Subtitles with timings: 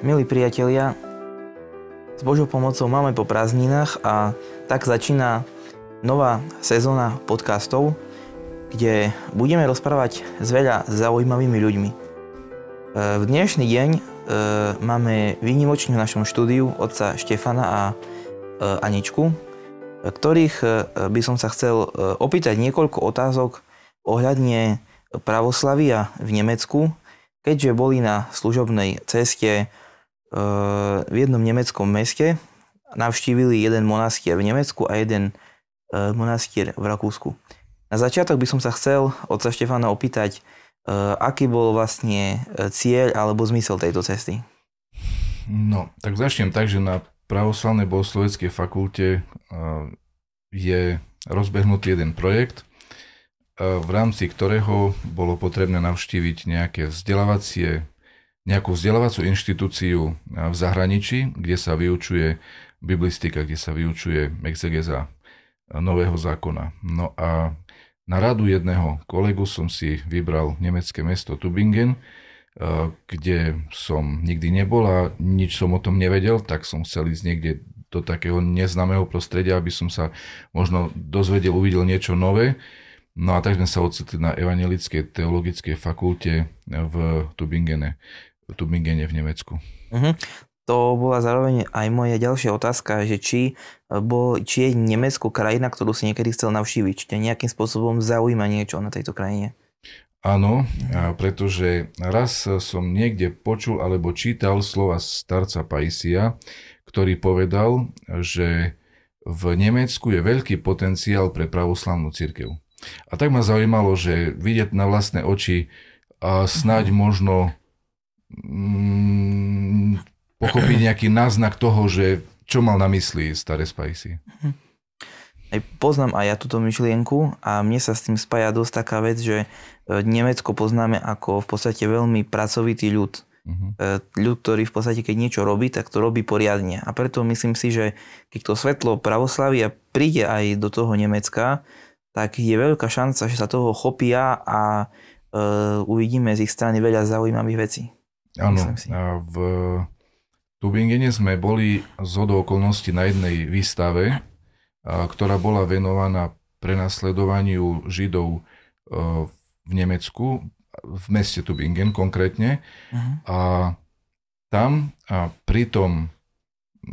[0.00, 0.96] Milí priatelia,
[2.16, 4.32] s Božou pomocou máme po prázdninách a
[4.64, 5.44] tak začína
[6.00, 7.92] nová sezóna podcastov,
[8.72, 11.90] kde budeme rozprávať s veľa zaujímavými ľuďmi.
[11.92, 11.96] E,
[13.20, 14.00] v dnešný deň e,
[14.80, 17.94] máme výnimočne v našom štúdiu otca Štefana a e,
[18.80, 19.28] Aničku,
[20.00, 20.64] ktorých
[21.12, 23.60] by som sa chcel opýtať niekoľko otázok
[24.08, 24.80] ohľadne
[25.28, 26.88] pravoslavia v Nemecku,
[27.44, 29.68] keďže boli na služobnej ceste
[30.30, 32.38] v jednom nemeckom meste,
[32.94, 35.34] navštívili jeden monastier v Nemecku a jeden
[35.90, 37.34] monastier v Rakúsku.
[37.90, 40.42] Na začiatok by som sa chcel od sa Štefana opýtať,
[41.18, 44.38] aký bol vlastne cieľ alebo zmysel tejto cesty.
[45.50, 49.26] No, tak začnem tak, že na pravoslavnej bohosloveckej fakulte
[50.54, 50.82] je
[51.26, 52.62] rozbehnutý jeden projekt,
[53.58, 57.84] v rámci ktorého bolo potrebné navštíviť nejaké vzdelávacie
[58.48, 62.40] nejakú vzdelávaciu inštitúciu v zahraničí, kde sa vyučuje
[62.80, 65.12] biblistika, kde sa vyučuje exegeza
[65.70, 66.72] nového zákona.
[66.80, 67.52] No a
[68.08, 71.94] na radu jedného kolegu som si vybral nemecké mesto Tübingen,
[73.06, 77.52] kde som nikdy nebol a nič som o tom nevedel, tak som chcel ísť niekde
[77.90, 80.10] do takého neznámeho prostredia, aby som sa
[80.50, 82.58] možno dozvedel, uvidel niečo nové.
[83.18, 86.94] No a tak sme sa ocitli na Evangelickej teologickej fakulte v
[87.34, 87.98] Tubingene.
[88.54, 89.58] Tübingene v Nemecku.
[89.90, 90.14] Uh-huh.
[90.70, 93.40] To bola zároveň aj moja ďalšia otázka, že či,
[93.90, 98.78] bol, či je Nemecko krajina, ktorú si niekedy chcel navštíviť, či nejakým spôsobom zaujíma niečo
[98.78, 99.58] na tejto krajine.
[100.22, 100.68] Áno,
[101.16, 106.36] pretože raz som niekde počul alebo čítal slova starca Paisia,
[106.86, 107.90] ktorý povedal,
[108.20, 108.76] že
[109.26, 112.52] v Nemecku je veľký potenciál pre pravoslavnú církev.
[113.08, 115.72] A tak ma zaujímalo, že vidieť na vlastné oči
[116.20, 117.56] a snáď možno
[118.30, 120.00] mm,
[120.40, 124.18] pochopiť nejaký náznak toho, že čo mal na mysli staré Spicy.
[125.50, 129.18] Aj poznám aj ja túto myšlienku a mne sa s tým spája dosť taká vec,
[129.18, 129.46] že e,
[129.90, 133.26] Nemecko poznáme ako v podstate veľmi pracovitý ľud.
[133.40, 133.98] Uh-huh.
[134.14, 136.78] Ľud, ktorý v podstate keď niečo robí, tak to robí poriadne.
[136.84, 137.98] A preto myslím si, že
[138.30, 141.66] keď to svetlo pravoslavia príde aj do toho Nemecka,
[142.12, 147.06] tak je veľká šanca, že sa toho chopia a uh, uvidíme z ich strany veľa
[147.06, 147.82] zaujímavých vecí.
[148.38, 148.62] Áno,
[149.26, 149.34] v
[150.60, 154.20] Tubingene sme boli z okolností na jednej výstave,
[154.84, 158.40] ktorá bola venovaná prenasledovaniu Židov e,
[159.64, 160.44] v Nemecku,
[160.84, 162.60] v meste Tubingen konkrétne.
[162.92, 163.14] Uh-huh.
[163.24, 163.38] A
[164.52, 166.12] tam a pri, tom,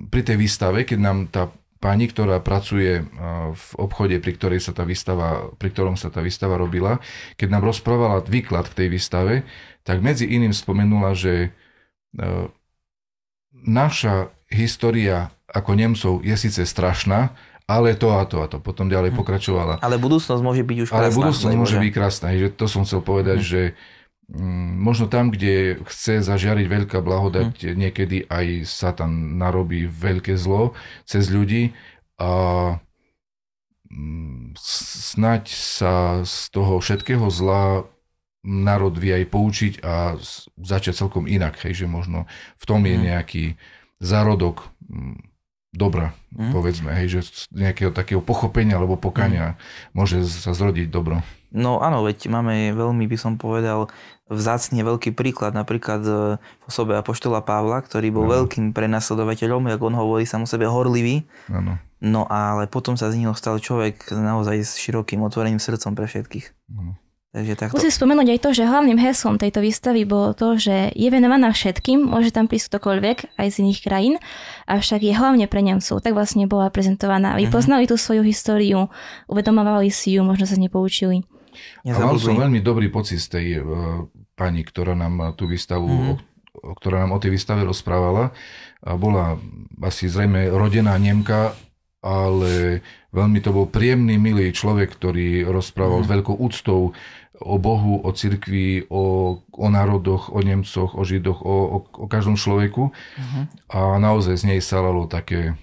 [0.07, 3.05] pri tej výstave, keď nám tá pani, ktorá pracuje
[3.53, 6.97] v obchode, pri, ktorej sa tá výstava, pri ktorom sa tá výstava robila,
[7.37, 9.33] keď nám rozprávala výklad k tej výstave,
[9.85, 11.49] tak medzi iným spomenula, že e,
[13.53, 17.31] naša história ako Nemcov je síce strašná,
[17.67, 18.63] ale to a to a to.
[18.63, 19.17] Potom ďalej hm.
[19.19, 19.73] pokračovala.
[19.83, 21.03] Ale budúcnosť môže byť už krásna.
[21.03, 22.35] Ale budúcnosť môže byť krásna.
[22.35, 23.47] Že to som chcel povedať, hmm.
[23.47, 23.96] že mm,
[24.83, 27.75] možno tam, kde chce zažiariť veľká blahodať, hmm.
[27.79, 30.75] niekedy aj sa tam narobí veľké zlo
[31.07, 31.71] cez ľudí
[32.19, 32.31] a
[33.87, 35.93] mm, snať sa
[36.27, 37.87] z toho všetkého zla
[38.47, 40.19] národ vie aj poučiť a
[40.59, 42.27] začať celkom inak, hej, že možno
[42.59, 43.03] v tom je mhm.
[43.07, 43.45] nejaký
[44.03, 45.23] zárodok mm,
[45.71, 46.51] dobra, mm.
[46.51, 49.57] povedzme, hej, že nejakého takého pochopenia alebo pokania mm.
[49.95, 51.23] môže sa zrodiť dobro.
[51.51, 53.87] No áno, veď máme veľmi, by som povedal,
[54.27, 58.43] vzácne veľký príklad, napríklad e, v osobe Apoštola Pavla, ktorý bol ano.
[58.43, 61.23] veľkým prenasledovateľom, ako on hovorí sám o sebe horlivý.
[61.47, 61.79] Ano.
[62.03, 66.45] No ale potom sa z neho stal človek naozaj s širokým otvoreným srdcom pre všetkých.
[66.75, 66.99] Ano.
[67.37, 67.75] Takže takto.
[67.77, 72.01] Musím spomenúť aj to, že hlavným heslom tejto výstavy bolo to, že je venovaná všetkým,
[72.07, 74.15] môže tam prísť ktokoľvek aj z iných krajín,
[74.65, 76.01] avšak je hlavne pre Nemcov.
[76.01, 77.35] Tak vlastne bola prezentovaná.
[77.37, 77.55] Vy uh-huh.
[77.55, 78.89] poznali tú svoju históriu,
[79.29, 81.27] uvedomovali si ju, možno sa nepoučili.
[81.87, 84.05] A mal som veľmi dobrý pocit z tej uh,
[84.35, 86.15] pani, ktorá nám tú výstavu, uh-huh.
[86.61, 88.35] o, ktorá nám o tej výstave rozprávala.
[88.81, 89.41] A bola
[89.81, 91.57] asi zrejme rodená Nemka,
[92.01, 96.09] ale veľmi to bol príjemný, milý človek, ktorý rozprával uh-huh.
[96.09, 96.93] s veľkou úctou
[97.37, 102.33] o Bohu, o cirkvi, o, o národoch, o Nemcoch, o Židoch, o, o, o každom
[102.33, 102.89] človeku.
[102.89, 103.43] Uh-huh.
[103.69, 105.53] A naozaj z nej salalo také,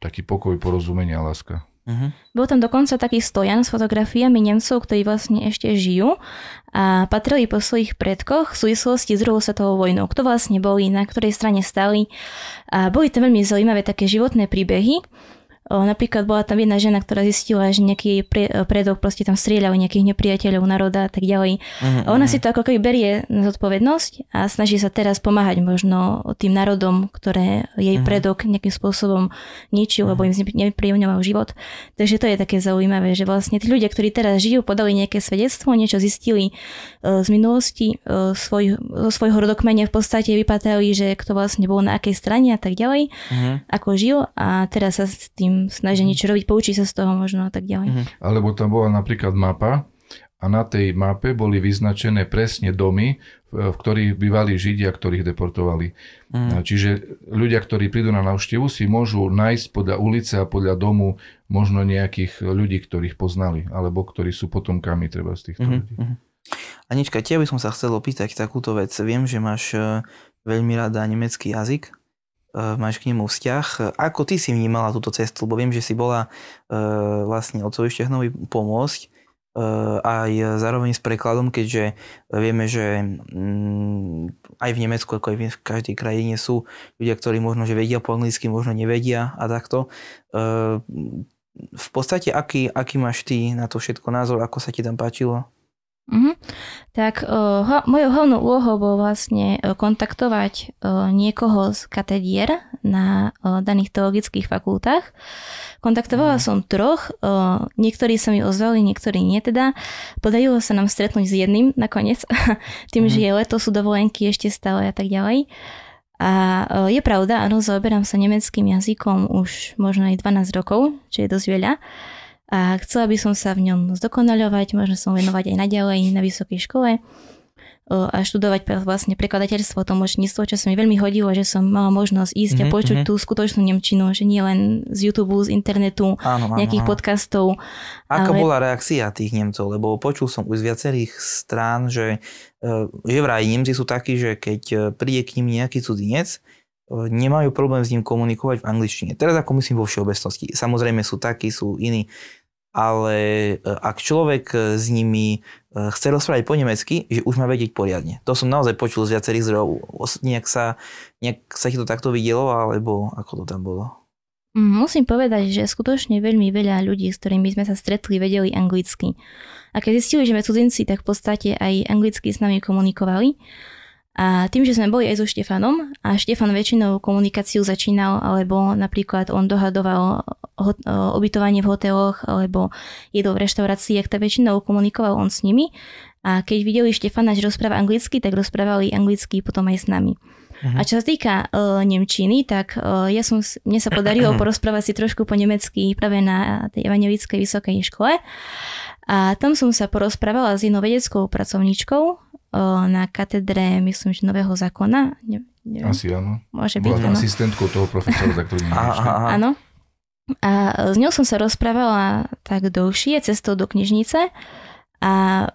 [0.00, 1.67] taký pokoj, porozumenie a láska.
[1.88, 2.12] Uh-huh.
[2.36, 6.20] Bol tam dokonca taký stojan s fotografiami Nemcov, ktorí vlastne ešte žijú
[6.76, 10.04] a patrili po svojich predkoch v súvislosti s druhou svetovou vojnou.
[10.04, 12.12] Kto vlastne boli, na ktorej strane stali.
[12.68, 15.00] A boli tam veľmi zaujímavé také životné príbehy.
[15.68, 20.12] Napríklad bola tam jedna žena, ktorá zistila, že nejaký pre, predok proste tam strieľal nejakých
[20.14, 21.60] nepriateľov národa a tak ďalej.
[22.04, 22.32] A ona mhm.
[22.32, 27.12] si to ako keby berie na zodpovednosť a snaží sa teraz pomáhať možno tým národom,
[27.12, 28.04] ktoré jej Mhm.
[28.06, 29.28] predok nejakým spôsobom
[29.68, 31.52] ničil, lebo im nepríjemňoval život.
[32.00, 35.74] Takže to je také zaujímavé, že vlastne tí ľudia, ktorí teraz žijú, podali nejaké svedectvo,
[35.74, 36.50] niečo zistili
[37.02, 41.82] e, z minulosti, e, svoj, zo svojho rodokmene v podstate vypatrali, že kto vlastne bol
[41.82, 43.50] na akej strane a tak ďalej, Mhm.
[43.68, 47.42] ako žil a teraz sa s tým snažia niečo robiť, poučí sa z toho možno
[47.42, 47.88] a tak ďalej.
[47.90, 48.02] Mhm.
[48.22, 49.90] Alebo tam bola napríklad mapa
[50.38, 53.18] a na tej mape boli vyznačené presne domy,
[53.50, 55.98] v ktorých bývali Židia, ktorých deportovali.
[56.30, 56.62] Mhm.
[56.62, 56.90] Čiže
[57.26, 61.18] ľudia, ktorí prídu na návštevu, si môžu nájsť podľa ulice a podľa domu
[61.50, 65.94] možno nejakých ľudí, ktorých poznali, alebo ktorí sú potomkami treba z týchto Mhm, ľudí.
[65.98, 66.14] mhm.
[66.88, 68.88] Anička, teba by som sa chcel opýtať takúto vec.
[69.04, 70.00] Viem, že máš e,
[70.48, 71.92] veľmi rada nemecký jazyk,
[72.56, 73.96] máš k nemu vzťah.
[73.96, 75.44] Ako ty si vnímala túto cestu?
[75.44, 76.26] Lebo viem, že si bola
[76.70, 76.76] e,
[77.28, 79.08] vlastne otcovi Štehnovi pomôcť e,
[80.00, 81.92] aj zároveň s prekladom, keďže
[82.32, 86.64] vieme, že mm, aj v Nemecku, ako aj v každej krajine sú
[86.96, 89.92] ľudia, ktorí možno, že vedia po anglicky, možno nevedia a takto.
[90.32, 90.80] E,
[91.58, 95.50] v podstate, aký, aký máš ty na to všetko názor, ako sa ti tam páčilo?
[96.08, 96.40] Mhm.
[96.96, 103.36] Tak uh, ho, mojou hlavnou úlohou bolo vlastne uh, kontaktovať uh, niekoho z katedier na
[103.44, 105.04] uh, daných teologických fakultách.
[105.84, 109.76] Kontaktovala som troch, uh, niektorí sa mi ozvali, niektorí nie teda.
[110.24, 112.24] Podarilo sa nám stretnúť s jedným nakoniec,
[112.92, 113.12] tým, Mhm.
[113.12, 115.44] že je leto, sú dovolenky ešte stále a tak ďalej.
[116.18, 116.30] A
[116.66, 121.28] uh, je pravda, áno, zaoberám sa nemeckým jazykom už možno aj 12 rokov, čo je
[121.30, 121.72] dosť veľa
[122.48, 126.20] a chcela by som sa v ňom zdokonaľovať, možno sa mu venovať aj naďalej na
[126.24, 126.90] vysokej škole
[127.88, 132.56] a študovať vlastne prekladateľstvo, tlmočníctvo, čo sa mi veľmi hodilo, že som mala možnosť ísť
[132.60, 133.06] Mhm, a počuť mhm.
[133.08, 136.88] tú skutočnú Nemčinu, že nie len z YouTube, z internetu, Áno, áno, nejakých áno.
[136.88, 137.46] podcastov.
[138.04, 139.72] Aká ale- bola reakcia tých Nemcov?
[139.72, 142.20] Lebo počul som už z viacerých strán, že,
[142.60, 142.68] e,
[143.08, 146.38] že vraj Nemci sú takí, že keď e, príde k ním nejaký cudzinec, e,
[146.92, 149.12] nemajú problém s ním komunikovať v angličtine.
[149.16, 150.52] Teraz ako myslím vo všeobecnosti.
[150.52, 152.04] Samozrejme sú takí, sú iní,
[152.78, 155.38] ale e, ak človek e, s nimi e,
[155.90, 158.22] chce rozprávať po nemecky, že už má vedieť poriadne.
[158.22, 159.82] To som naozaj počul z viacerých zdrojov.
[160.22, 160.78] Nejak sa,
[161.18, 164.06] nejak sa ti to takto videlo, alebo ako to tam bolo?
[164.54, 169.18] Mm, Musím povedať, že skutočne veľmi veľa ľudí, s ktorými sme sa stretli, vedeli anglicky.
[169.74, 173.34] A keď zistili, že sme cudzinci, tak v podstate aj anglicky s nami komunikovali.
[174.18, 179.30] A tým, že sme boli aj so Štefanom a Štefan väčšinou komunikáciu začínal, alebo napríklad
[179.30, 180.26] on dohadoval
[180.58, 182.74] ho- ubytovanie v hoteloch, alebo
[183.14, 185.70] jedol v reštauráciách, tak väčšinou komunikoval on s nimi.
[186.26, 190.18] A keď videli Štefana, že rozpráva anglicky, tak rozprávali anglicky potom aj s nami.
[190.66, 190.74] Mhm.
[190.74, 194.92] A čo sa týka uh, Nemčiny, tak uh, ja som, mne sa podarilo porozprávať si
[194.98, 198.18] trošku po nemecky práve na tej evangelickej vysokej škole.
[199.08, 202.27] A tam som sa porozprávala s jednou vedeckou pracovníčkou
[202.88, 205.20] na katedre, myslím, že Nového zákona.
[205.24, 206.40] Ne, neviem, Asi áno.
[206.48, 207.16] môže byť, Bola áno.
[207.16, 208.72] asistentkou toho profesora, za ktorým.
[209.36, 209.52] Áno.
[210.44, 214.28] A s ňou som sa rozprávala tak dlhšie cestou do knižnice
[215.00, 215.12] a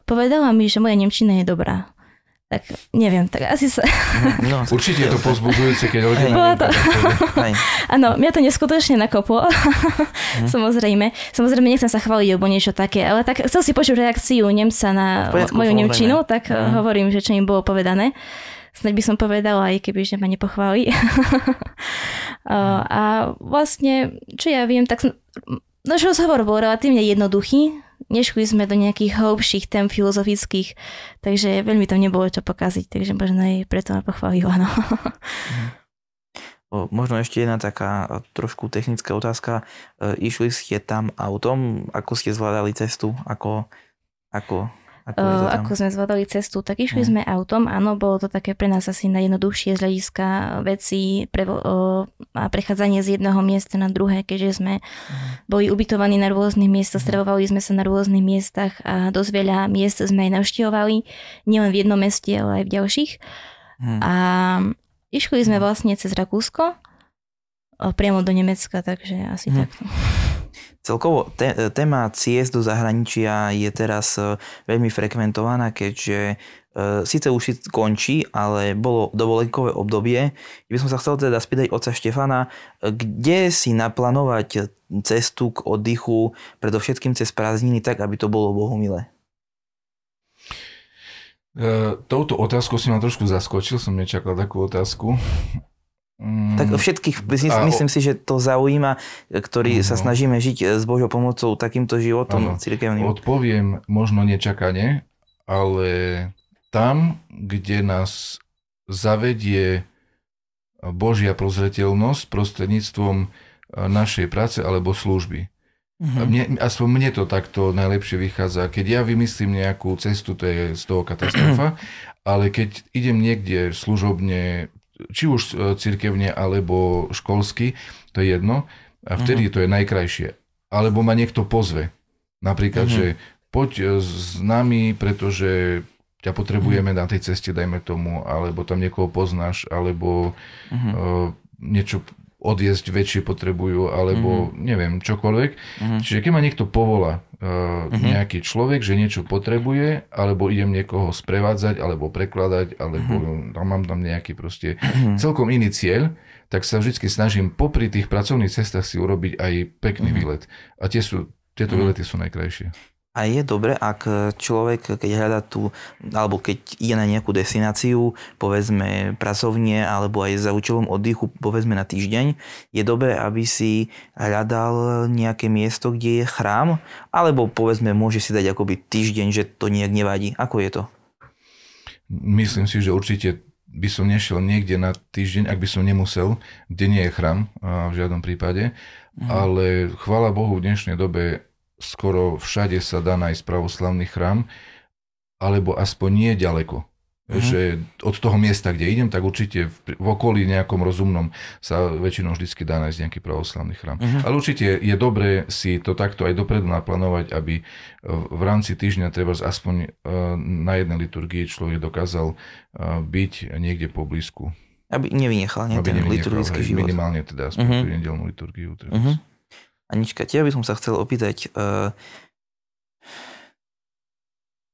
[0.10, 1.93] povedala mi, že moja Nemčina je dobrá.
[2.54, 2.62] Tak
[2.94, 3.82] neviem, tak asi sa...
[4.52, 6.70] No, Určite je to pozbudzujúce, keď rodina Bolo to-.
[7.90, 9.50] Áno, mňa to neskutočne nakoplo.
[10.46, 11.10] Samozrejme.
[11.32, 15.08] Samozrejme, nechcem sa chváliť alebo niečo také, ale tak chcel si počuť reakciu Nemca na
[15.30, 15.74] V poriadku, moju.
[15.74, 16.78] Nemčinu, tak Mhm.
[16.78, 18.14] hovorím, že čo im bolo povedané.
[18.74, 20.90] Snaď by som povedala, aj keby že ma nepochváli.
[22.90, 23.04] a
[23.38, 25.06] vlastne, čo ja viem, tak
[25.84, 27.80] náš rozhovor bol relatívne jednoduchý.
[28.12, 30.76] Nešli sme do nejakých hlbších tém filozofických,
[31.24, 34.56] takže veľmi tam nebolo čo pokaziť, takže možno aj preto ma pochválila.
[34.60, 34.70] No.
[36.74, 39.62] O, Možno ešte jedna taká trošku technická otázka.
[40.02, 41.86] E, Išli ste tam autom?
[41.94, 43.14] Ako ste zvládali cestu?
[43.30, 43.70] Ako,
[44.34, 45.52] ako, ako tam?
[45.60, 47.08] ako sme zvládali cestu, tak išli Mm.
[47.12, 50.26] sme autom, áno, bolo to také pre nás asi najjednoduchšie z hľadiska
[50.64, 55.28] veci pre, uh, a prechádzanie z jedného miesta na druhé, keďže sme Mhm.
[55.52, 57.08] boli ubytovaní na rôznych miestach, Mhm.
[57.12, 61.04] stravovali sme sa na rôznych miestach a dosť veľa miest sme aj navštevovali,
[61.44, 63.12] nielen v jednom meste, ale aj v ďalších.
[63.84, 64.00] Hm.
[64.00, 64.14] A
[65.12, 65.64] išli sme Mhm.
[65.64, 69.58] vlastne cez Rakúsko, uh, priamo do Nemecka, takže asi Mhm.
[69.60, 69.84] takto.
[70.84, 74.36] Celkovo te, téma ciest do zahraničia je teraz e,
[74.68, 76.36] veľmi frekventovaná, keďže e,
[77.04, 80.36] síce už končí, ale bolo dovolenkové obdobie.
[80.68, 87.18] By som sa chcel teda spýtať oca Štefana, kde si naplánovať cestu k oddychu, predovšetkým
[87.18, 89.10] cez prázdniny, tak aby to bolo bohumilé.
[91.54, 95.18] E, touto otázkou si ma trošku zaskočil, som nečakal takú otázku.
[96.24, 96.56] Mm.
[96.56, 98.96] Tak všetkých, myslím, a, myslím si, že to zaujíma,
[99.28, 99.86] ktorí no.
[99.86, 103.04] sa snažíme žiť s Božou pomocou takýmto životom cirkevným.
[103.04, 105.04] Odpoviem možno nečakane,
[105.44, 105.90] ale
[106.72, 108.40] tam, kde nás
[108.88, 109.84] zavedie
[110.80, 113.28] Božia prozretelnosť prostredníctvom e,
[113.88, 115.52] našej práce alebo služby.
[116.04, 116.26] Mm-hmm.
[116.28, 118.72] Mne, aspoň mne to takto najlepšie vychádza.
[118.72, 121.76] Keď ja vymyslím nejakú cestu, to je z toho katastrofa,
[122.32, 124.72] ale keď idem niekde služobne
[125.10, 127.76] či už e, cirkevne alebo školsky,
[128.14, 128.70] to je jedno,
[129.04, 129.54] a vtedy uh-huh.
[129.54, 130.30] to je najkrajšie.
[130.72, 131.92] Alebo ma niekto pozve.
[132.40, 133.18] Napríklad, uh-huh.
[133.18, 135.84] že poď e, s nami, pretože
[136.24, 137.04] ťa potrebujeme uh-huh.
[137.04, 140.32] na tej ceste, dajme tomu, alebo tam niekoho poznáš, alebo
[140.72, 140.92] uh-huh.
[140.96, 141.28] uh,
[141.60, 142.00] niečo
[142.44, 144.60] odjesť väčšie potrebujú, alebo mm-hmm.
[144.60, 145.52] neviem, čokoľvek.
[145.56, 146.00] Mm-hmm.
[146.04, 148.04] Čiže keď ma niekto povolá, uh, mm-hmm.
[148.04, 153.56] nejaký človek, že niečo potrebuje, alebo idem niekoho sprevádzať, alebo prekladať, alebo mm-hmm.
[153.56, 155.16] tam mám tam nejaký proste mm-hmm.
[155.16, 156.12] celkom iný cieľ,
[156.52, 160.20] tak sa vždy snažím popri tých pracovných cestách si urobiť aj pekný mm-hmm.
[160.20, 160.44] výlet.
[160.78, 161.80] A tie sú, tieto mm-hmm.
[161.80, 162.93] výlety sú najkrajšie.
[163.14, 165.70] A je dobre, ak človek, keď hľadá tu,
[166.18, 171.86] alebo keď ide na nejakú destináciu, povedzme pracovne, alebo aj za účelom oddychu, povedzme na
[171.86, 172.34] týždeň,
[172.74, 176.82] je dobré, aby si hľadal nejaké miesto, kde je chrám,
[177.14, 180.34] alebo povedzme môže si dať akoby týždeň, že to nejak nevadí.
[180.42, 180.82] Ako je to?
[182.10, 186.86] Myslím si, že určite by som nešiel niekde na týždeň, ak by som nemusel, kde
[186.90, 188.74] nie je chrám v žiadnom prípade.
[189.22, 189.30] Mhm.
[189.30, 189.66] Ale
[190.02, 191.46] chvála Bohu v dnešnej dobe
[191.82, 194.46] skoro všade sa dá nájsť pravoslavný chrám,
[195.42, 196.88] alebo aspoň nie ďaleko.
[197.24, 197.40] Uh-huh.
[197.40, 201.32] Že od toho miesta, kde idem, tak určite v, v okolí nejakom rozumnom
[201.64, 203.96] sa väčšinou vždy dá nájsť nejaký pravoslavný chrám.
[203.96, 204.28] Uh-huh.
[204.28, 207.64] Ale určite je dobré si to takto aj dopredu naplánovať, aby
[208.08, 209.88] v rámci týždňa treba aspoň e,
[210.68, 212.36] na jednej liturgii človek dokázal e,
[213.08, 214.52] byť niekde po blízku.
[214.92, 216.84] Aby nevynechal nie, aby ten liturgický hej, život.
[216.84, 217.82] Minimálne teda aspoň uh-huh.
[217.82, 218.76] tú nedelnú liturgiu.
[218.76, 219.00] Treba.
[219.00, 219.16] Uh-huh.
[219.92, 221.92] Anička, teba by som sa chcel opýtať, uh,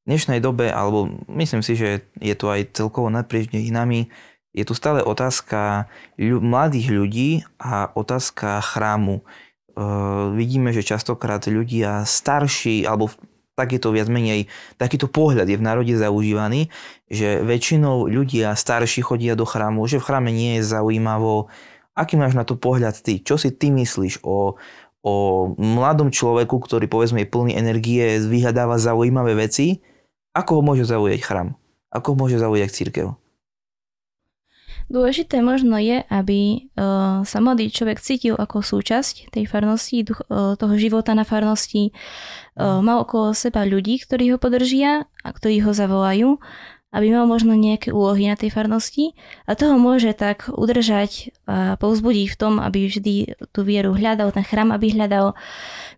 [0.06, 4.10] v dnešnej dobe, alebo myslím si, že je to aj celkovo naprieč dejinami,
[4.50, 5.86] je tu stále otázka
[6.18, 7.30] mladých ľudí
[7.62, 9.22] a otázka chrámu.
[9.78, 13.14] Uh, vidíme, že častokrát ľudia starší, alebo
[13.60, 14.48] takéto viac menej,
[14.80, 16.72] takýto pohľad je v národe zaužívaný,
[17.12, 21.52] že väčšinou ľudia starší chodia do chrámu, že v chráme nie je zaujímavo.
[21.92, 23.20] Aký máš na to pohľad ty?
[23.20, 24.56] Čo si ty myslíš o,
[25.06, 29.80] o mladom človeku, ktorý povedzme je plný energie, vyhľadáva zaujímavé veci,
[30.36, 31.56] ako ho môže zaujať chrám?
[31.90, 33.08] Ako ho môže zaujať církev?
[34.90, 40.76] Dôležité možno je, aby uh, sa mladý človek cítil ako súčasť tej farnosti, uh, toho
[40.82, 46.42] života na farnosti, uh, mal okolo seba ľudí, ktorí ho podržia a ktorí ho zavolajú
[46.90, 49.14] aby mal možno nejaké úlohy na tej farnosti
[49.46, 54.42] a toho môže tak udržať a povzbudiť v tom, aby vždy tú vieru hľadal, ten
[54.42, 55.38] chrám, aby hľadal.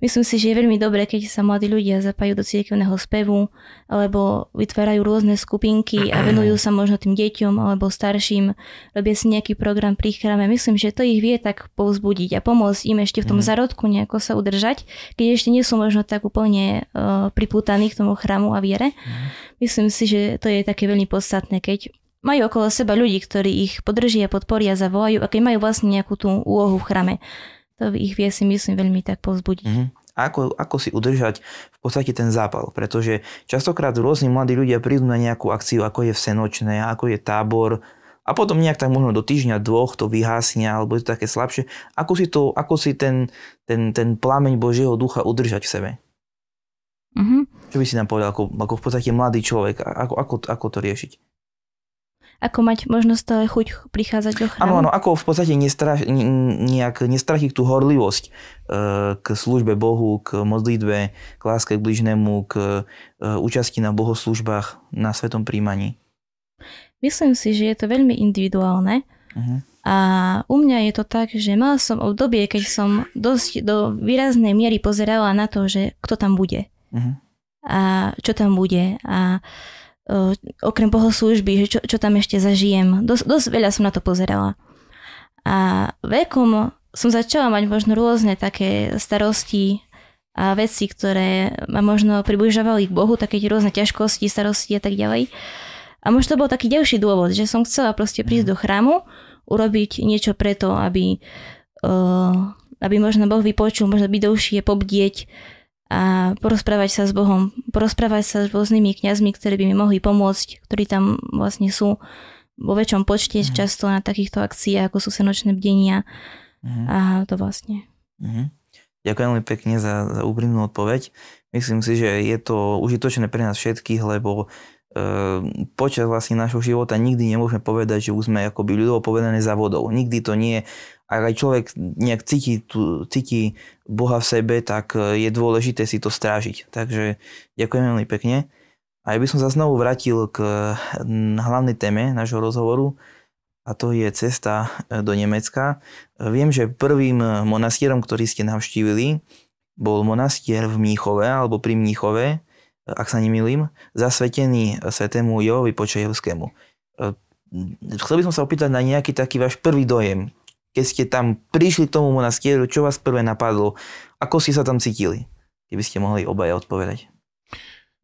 [0.03, 3.48] Myslím si, že je veľmi dobré, keď sa mladí ľudia zapájajú do cirkevného spevu
[3.88, 8.51] alebo vytvárajú rôzne skupinky a venujú sa možno tým deťom alebo starším,
[8.91, 10.43] robia si nejaký program pri chráme.
[10.51, 13.48] Myslím, že to ich vie tak povzbudiť a pomôcť im ešte v tom mm.
[13.48, 14.83] zarodku nejako sa udržať,
[15.15, 18.91] keď ešte nie sú možno tak úplne uh, pripútaní k tomu chrámu a viere.
[18.91, 19.50] Mm.
[19.61, 21.93] Myslím si, že to je také veľmi podstatné, keď
[22.25, 26.41] majú okolo seba ľudí, ktorí ich podržia, podporia, zavolajú a keď majú vlastne nejakú tú
[26.41, 27.15] úlohu v chrame.
[27.77, 29.65] To ich vie si myslím veľmi tak povzbudiť.
[29.65, 29.87] Mm-hmm.
[30.11, 31.39] Ako, ako si udržať
[31.71, 36.13] v podstate ten zápal, pretože častokrát rôzni mladí ľudia prídu na nejakú akciu, ako je
[36.13, 37.81] vsenočné, ako je tábor,
[38.21, 41.65] a potom nejak tak možno do týždňa, dvoch to vyhásne, alebo je to také slabšie.
[41.97, 43.33] Ako si, to, ako si ten,
[43.65, 45.89] ten, ten plameň Božieho ducha udržať v sebe?
[47.17, 47.60] Mm-hmm.
[47.71, 50.79] Čo by si nám povedal, ako, ako v podstate mladý človek, ako, ako, ako to
[50.83, 51.11] riešiť?
[52.41, 54.65] Ako mať možnosť stále chuť prichádzať do chrámu?
[54.65, 58.29] Áno, áno, ako v podstate nestrach, nejak nestrachiť tú horlivosť e,
[59.21, 65.13] k službe Bohu, k modlitbe, k láske k bližnému, k e, účasti na bohoslužbách, na
[65.13, 66.01] svetom príjmaní.
[67.05, 69.05] Myslím si, že je to veľmi individuálne.
[69.37, 69.61] Uh-huh.
[69.85, 69.95] A
[70.49, 74.81] u mňa je to tak, že mal som obdobie, keď som dosť do výraznej miery
[74.81, 77.21] pozerala na to, že kto tam bude uh-huh.
[77.61, 79.39] A čo tam bude a
[80.09, 80.33] uh,
[80.65, 83.05] okrem bohoslúžby, že čo, čo tam ešte zažijem.
[83.05, 84.57] Dos, dosť veľa som na to pozerala.
[85.45, 89.81] A vekom som začala mať možno rôzne také starosti
[90.31, 95.27] a veci, ktoré ma možno približovali k Bohu, také rôzne ťažkosti, starosti a tak ďalej.
[96.01, 99.05] A možno to bol taký ďalší dôvod, že som chcela proste prísť do chrámu,
[99.45, 101.19] urobiť niečo preto, aby,
[101.83, 105.27] uh, aby možno Boh vypočul, možno byť dlhšie, pobdieť,
[105.91, 106.00] a
[106.39, 110.88] porozprávať sa s Bohom, porozprávať sa s rôznymi kňazmi, ktorí by mi mohli pomôcť, ktorí
[110.88, 112.00] tam vlastne sú
[112.55, 113.51] vo väčšom počte Mhm.
[113.51, 116.07] často na takýchto akciách, ako sú senočné bdenia
[116.63, 116.83] Mhm.
[116.88, 117.83] a to vlastne.
[118.24, 118.55] Mhm.
[119.01, 121.10] Ďakujem veľmi pekne za, za úprimnú odpoveď.
[121.51, 124.45] Myslím si, že je to užitočné pre nás všetkých, lebo
[124.91, 125.00] e,
[125.79, 129.88] počas vlastne našho života nikdy nemôžeme povedať, že už sme akoby ľudovo povedané za vodou.
[129.88, 130.67] Nikdy to nie.
[131.07, 133.55] Ak aj človek nejak cíti, tu, cíti
[133.91, 136.71] Boha v sebe, tak e, je dôležité si to strážiť.
[136.71, 137.19] Takže
[137.60, 138.48] ďakujem veľmi pekne.
[139.03, 140.39] A ja by som sa znovu vrátil k
[141.03, 142.95] mm, hlavnej téme nášho rozhovoru
[143.67, 145.83] a to je cesta e, do Nemecka.
[146.15, 149.19] E, Viem, že prvým e, monastierom, ktorý ste navštívili,
[149.75, 152.39] bol monastier v Mníchove alebo pri Mníchove,
[152.88, 156.48] ak sa nemýlim, zasvetený svetému Jovi Počajevskému.
[156.48, 156.53] E,
[158.00, 160.31] Chcel by som sa opýtať na nejaký taký váš prvý dojem.
[160.71, 163.75] Keď ste tam prišli k tomu monastieru, čo vás prvé napadlo?
[164.23, 165.27] Ako ste sa tam cítili?
[165.67, 167.07] Keby ste mohli obaja odpovedať.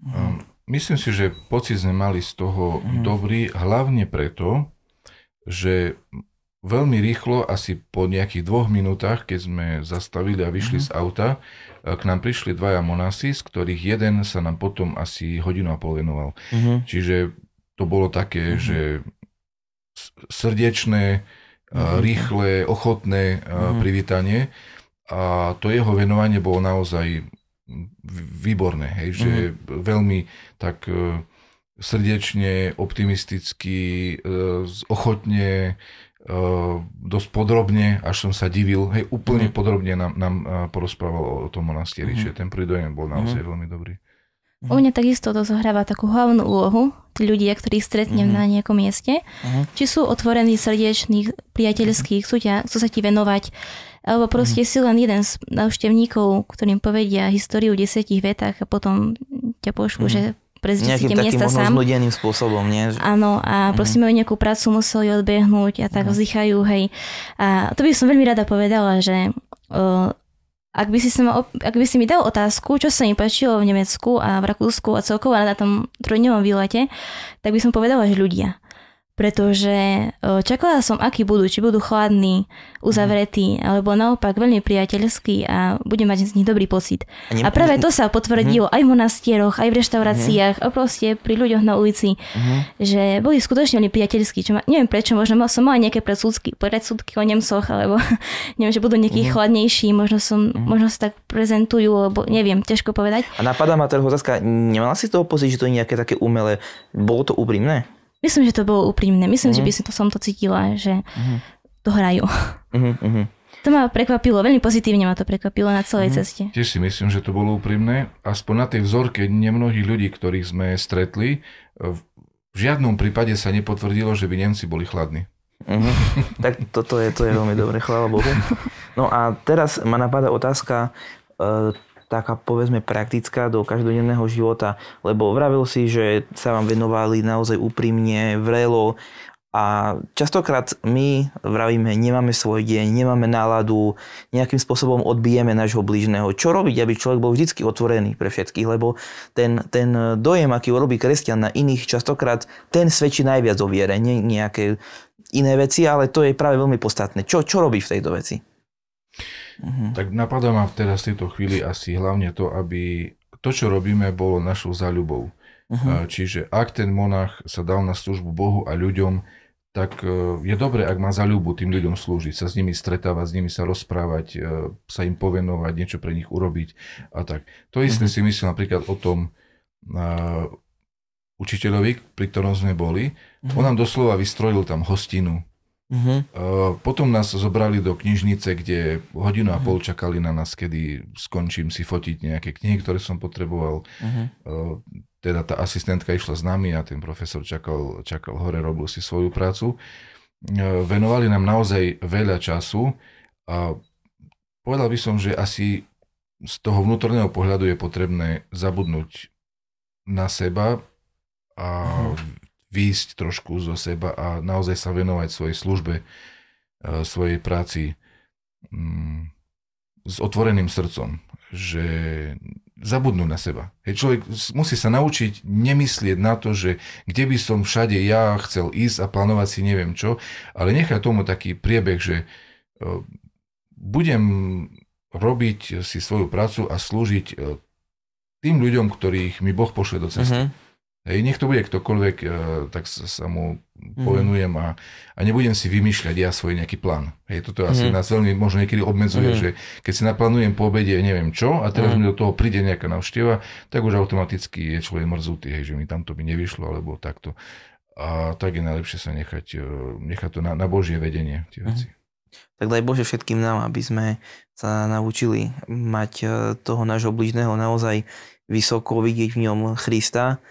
[0.04, 3.00] Um, Myslím si, že pocit sme mali z toho Mhm.
[3.00, 4.68] dobrý, hlavne preto,
[5.48, 5.96] že
[6.60, 10.84] veľmi rýchlo, asi po nejakých dvoch minútach, keď sme zastavili a vyšli Mhm.
[10.84, 11.28] z auta,
[11.88, 15.80] e, k nám prišli dvaja monasi, z ktorých jeden sa nám potom asi hodinu a
[15.80, 16.36] pol venoval.
[16.52, 16.84] Mhm.
[16.84, 17.32] Čiže
[17.80, 18.60] to bolo také, Mhm.
[18.60, 18.78] že
[20.28, 21.24] srdečné,
[21.68, 22.00] Mhm.
[22.00, 23.80] rýchle, ochotné a, Mhm.
[23.80, 24.40] privítanie
[25.08, 27.24] a to jeho venovanie bolo naozaj
[28.40, 29.84] výborné, hej, že Mhm.
[29.84, 30.20] veľmi
[30.58, 31.20] tak e,
[31.78, 33.80] srdečne, optimisticky,
[34.16, 34.34] e,
[34.88, 35.76] ochotne,
[36.24, 36.34] e,
[37.04, 39.56] dosť podrobne, až som sa divil, hej, úplne Mhm.
[39.56, 40.36] podrobne nám, nám
[40.72, 42.18] porozprával o, tom monastieri, Mhm.
[42.18, 43.96] čiže ten prvý dojem bol naozaj veľmi dobrý.
[44.58, 46.90] U mňa takisto to zohráva takú hlavnú úlohu,
[47.24, 48.36] ľudia, ktorých stretnem Mhm.
[48.36, 49.74] na nejakom mieste, Mhm.
[49.74, 53.50] či sú otvorení, srdečných, priateľských, chcú, ťa, chcú sa ti venovať,
[54.04, 59.18] alebo proste si len jeden z návštevníkov, ktorým povedia históriu v desiatich vetách a potom
[59.60, 60.14] ťa pošlu, Mhm.
[60.14, 60.22] že
[60.58, 61.72] Nejakým takým miesta sám.
[61.72, 62.92] znudeným spôsobom, nie?
[62.92, 63.74] Že- Áno, a Mhm.
[63.78, 66.12] proste majú nejakú prácu, museli odbehnúť a tak Mhm.
[66.12, 66.84] vzdychajú, hej.
[67.38, 69.32] A to by som veľmi rada povedala, že
[69.70, 70.12] uh,
[70.78, 73.74] ak by, si ma, ak by si mi dal otázku, čo sa mi páčilo v
[73.74, 76.86] Nemecku a v Rakúsku a celkovo na tom trojdňovom výlete,
[77.42, 78.62] tak by som povedala, že ľudia.
[79.18, 79.74] Pretože
[80.14, 82.46] uh, čakala som, akí budú, či budú chladní,
[82.80, 87.04] uzavretí, alebo naopak veľmi priateľskí a budem mať z nich dobrý pocit.
[87.34, 91.66] A práve to sa potvrdilo aj v monastieroch, aj v reštauráciách a proste pri ľuďoch
[91.66, 92.56] na ulici Mhm.
[92.78, 96.54] že boli skutočne veľmi priateľskí, čo ma, neviem prečo, možno mal, som mala nejaké predsudky,
[96.54, 97.98] predsudky o Nemcoch, alebo
[98.62, 99.32] neviem, že budú nejakí Mhm.
[99.34, 103.26] chladnejší, možno, som, možno sa tak prezentujú, alebo neviem, ťažko povedať.
[103.36, 106.62] A napadá ma teraz otázka, nemala si toho pocit, že to je nejaké také umelé?
[106.94, 107.90] Bolo to úprimné?
[108.20, 109.58] Myslím, že to bolo úprimné, myslím, Mhm.
[109.58, 111.36] že by som to, som to cítila, že Mhm.
[111.82, 112.24] to hrajú.
[112.74, 113.24] Mhm, mhm.
[113.58, 116.16] To ma prekvapilo, veľmi pozitívne ma to prekvapilo na celej Mhm.
[116.16, 116.44] ceste.
[116.52, 118.14] Tiež si myslím, že to bolo úprimné.
[118.22, 121.42] Aspoň na tej vzorke nemnohých ľudí, ktorých sme stretli,
[121.76, 122.00] v
[122.56, 125.26] žiadnom prípade sa nepotvrdilo, že by Nemci boli chladní.
[125.64, 125.92] Mhm.
[126.38, 128.30] Tak toto je, to je veľmi dobre, chvála Bohu.
[128.94, 130.90] No a teraz ma napadá otázka
[131.36, 131.70] e,
[132.08, 138.40] taká povedzme praktická do každodenného života, lebo vravil si, že sa vám venovali naozaj úprimne,
[138.40, 138.96] vrelo
[139.58, 143.98] a častokrát my vravíme, nemáme svoj deň, nemáme náladu,
[144.30, 146.30] nejakým spôsobom odbijeme nášho blížneho.
[146.36, 149.00] Čo robiť, aby človek bol vždy otvorený pre všetkých, lebo
[149.34, 154.22] ten, ten dojem, aký urobí kresťan na iných, častokrát ten svedčí najviac o viere, nie
[154.22, 154.78] nejaké
[155.34, 157.26] iné veci, ale to je práve veľmi podstatné.
[157.26, 158.57] Čo, čo robí v tejto veci?
[159.58, 159.98] Mhm.
[159.98, 164.38] Tak napadá ma teraz v tejto chvíli asi hlavne to, aby to, čo robíme, bolo
[164.38, 165.30] našou záľubou.
[165.68, 169.20] A Čiže ak ten monach sa dal na službu Bohu a ľuďom,
[169.76, 170.10] tak e,
[170.48, 173.68] je dobré, ak má záľubu tým ľuďom slúžiť, sa s nimi stretávať, s nimi sa
[173.68, 174.40] rozprávať, e,
[174.88, 176.74] sa im povenovať, niečo pre nich urobiť
[177.14, 177.46] a tak.
[177.76, 178.12] To isté Mhm.
[178.16, 179.30] si myslím napríklad o tom
[179.94, 180.48] a,
[181.38, 183.14] učiteľovi, pri ktorom sme boli.
[183.54, 185.46] On nám doslova vystrojil tam hostinu.
[185.88, 186.16] Mhm.
[186.20, 186.44] E,
[186.84, 191.88] Potom nás zobrali do knižnice, kde hodinu a pol čakali na nás, kedy skončím si
[191.88, 193.88] fotiť nejaké knihy, ktoré som potreboval.
[194.04, 194.24] Mhm.
[194.28, 194.76] Eh,
[195.24, 199.34] teda tá asistentka išla s nami a ten profesor čakal, čakal hore, robil si svoju
[199.34, 199.76] prácu.
[200.86, 202.94] Venovali nám naozaj veľa času
[203.50, 203.74] a
[204.62, 205.90] povedal by som, že asi
[206.38, 209.34] z toho vnútorného pohľadu je potrebné zabudnúť
[210.06, 210.86] na seba
[211.58, 211.68] a
[212.72, 217.96] výjsť trošku zo seba a naozaj sa venovať svojej službe, eh, svojej práci
[218.72, 219.32] mm,
[220.08, 221.20] s otvoreným srdcom,
[221.52, 221.86] že
[222.78, 223.74] zabudnú na seba.
[223.84, 224.22] Hej, človek
[224.54, 226.78] musí sa naučiť nemyslieť na to, že
[227.10, 230.22] kde by som všade ja chcel ísť a plánovať si neviem čo,
[230.54, 232.26] ale nechať tomu taký priebeh, že e,
[233.74, 234.24] budem
[235.10, 237.58] robiť si svoju prácu a slúžiť e,
[238.46, 240.46] tým ľuďom, ktorých mi Boh pošle do cesty.
[240.46, 240.67] Mhm.
[241.08, 242.28] Hej, nech to bude ktokoľvek, e,
[242.68, 243.64] tak sa, mu
[243.96, 244.76] povenujem a,
[245.16, 247.16] a nebudem si vymýšľať ja svoj nejaký plán.
[247.32, 247.96] Hej, toto asi mm.
[247.96, 249.38] nás veľmi možno niekedy obmedzuje, mm.
[249.40, 249.50] že
[249.88, 251.98] keď si naplánujem po obede neviem čo a teraz mm.
[251.98, 253.40] mi do toho príde nejaká návšteva,
[253.72, 257.40] tak už automaticky je človek mrzutý, hej, že mi tam to by nevyšlo alebo takto.
[257.96, 259.64] A tak je najlepšie sa nechať, e,
[260.04, 261.88] nechať to na, na Božie vedenie, tie veci.
[261.88, 261.96] Mm.
[262.60, 264.06] Tak daj Bože všetkým nám, aby sme
[264.52, 266.28] sa naučili mať e,
[266.60, 268.04] toho nášho blížneho naozaj
[268.52, 270.44] vysoko, vidieť v ňom Krista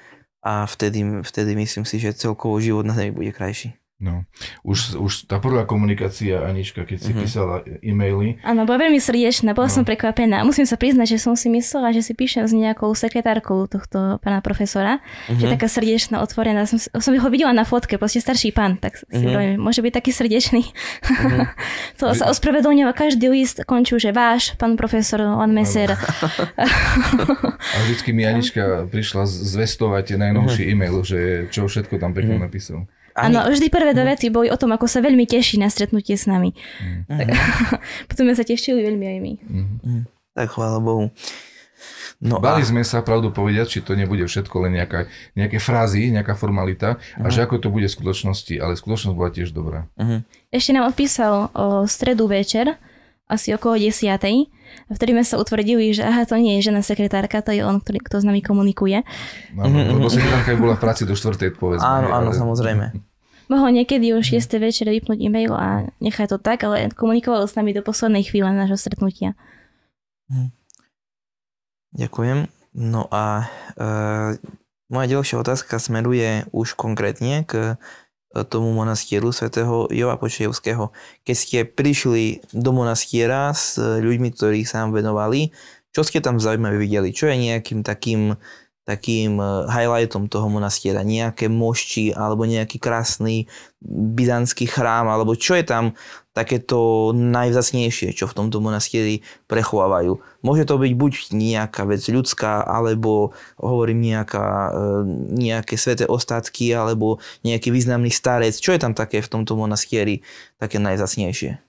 [0.47, 3.75] a vtedy, vtedy myslím si, že celkovo život na Zemi bude krajší.
[3.97, 4.29] No,
[4.61, 7.23] už, už tá prvá komunikácia, Anička, keď si uh-huh.
[7.25, 8.37] písala e-maily.
[8.45, 9.77] Áno, bola veľmi srdečná, bola no.
[9.81, 10.45] som prekvapená.
[10.45, 14.45] Musím sa priznať, že som si myslela, že si píšem s nejakou sekretárkou tohto pána
[14.45, 15.41] profesora, uh-huh.
[15.41, 16.69] že taká srdečná, otvorená.
[16.69, 19.33] Som, som ho videla na fotke, proste starší pán, tak si uh-huh.
[19.33, 20.69] hovorím, môže byť taký srdečný.
[20.69, 21.49] Uh-huh.
[21.97, 25.97] to sa ospravedlňoval každý list, končil, že váš, pán profesor, on meser.
[27.73, 30.73] A vždycky mi Anička prišla zvestovať najnovší uh-huh.
[30.77, 32.45] e-mail, že čo všetko tam pekne uh-huh.
[32.45, 32.85] napísal.
[33.17, 36.29] Áno, vždy prvé dve veci boli o tom, ako sa veľmi teší na stretnutie s
[36.29, 36.53] nami.
[36.53, 37.01] Mm.
[37.09, 37.27] Tak,
[38.13, 39.33] potom sme sa tešili veľmi aj my.
[39.49, 40.03] Mm.
[40.37, 41.09] Tak chvála Bohu.
[42.17, 42.69] No Bali a...
[42.69, 47.29] sme sa, pravdu povedať, či to nebude všetko len nejaká, nejaké frázy, nejaká formalita uh-huh.
[47.29, 49.85] a že ako to bude v skutočnosti, ale skutočnosť bola tiež dobrá.
[50.01, 50.25] Uh-huh.
[50.49, 52.81] Ešte nám odpísal o stredu večer,
[53.29, 53.77] asi okolo
[54.67, 57.83] desiatej, vtedy sme sa utvrdili, že aha, to nie je žena sekretárka, to je on,
[57.83, 59.03] ktorý, kto s nami komunikuje.
[59.59, 61.87] Áno, lebo sekretárka bola v práci do štvrtej, povedzme.
[61.87, 62.39] Áno, áno, ale...
[62.39, 62.87] samozrejme.
[63.47, 64.43] Mohol niekedy o 6.
[64.59, 68.75] večer vypnúť e-mail a nechať to tak, ale komunikoval s nami do poslednej chvíle nášho
[68.75, 69.39] stretnutia.
[70.27, 70.51] Hm.
[71.95, 72.39] Ďakujem.
[72.77, 73.87] No a e,
[74.91, 77.79] moja ďalšia otázka smeruje už konkrétne k
[78.45, 80.93] tomu monastieru svätého Jova Počejovského.
[81.25, 85.55] Keď ste prišli do monastiera s ľuďmi, ktorí sa vám venovali,
[85.97, 87.09] čo ste tam zaujímavé videli?
[87.17, 88.37] Čo je nejakým takým
[88.87, 93.51] takým eh, highlightom toho monastiera, nejaké mošti alebo nejaký krásny
[94.15, 95.85] byzantský chrám, alebo čo je tam
[96.37, 100.21] takéto najvzácnejšie, čo v tomto monastieri prechovávajú.
[100.45, 107.17] Môže to byť buď nejaká vec ľudská, alebo hovorím nejaká, eh, nejaké sveté ostatky, alebo
[107.41, 108.53] nejaký významný starec.
[108.53, 110.21] Čo je tam také v tomto monastieri
[110.61, 111.65] také najvzácnejšie?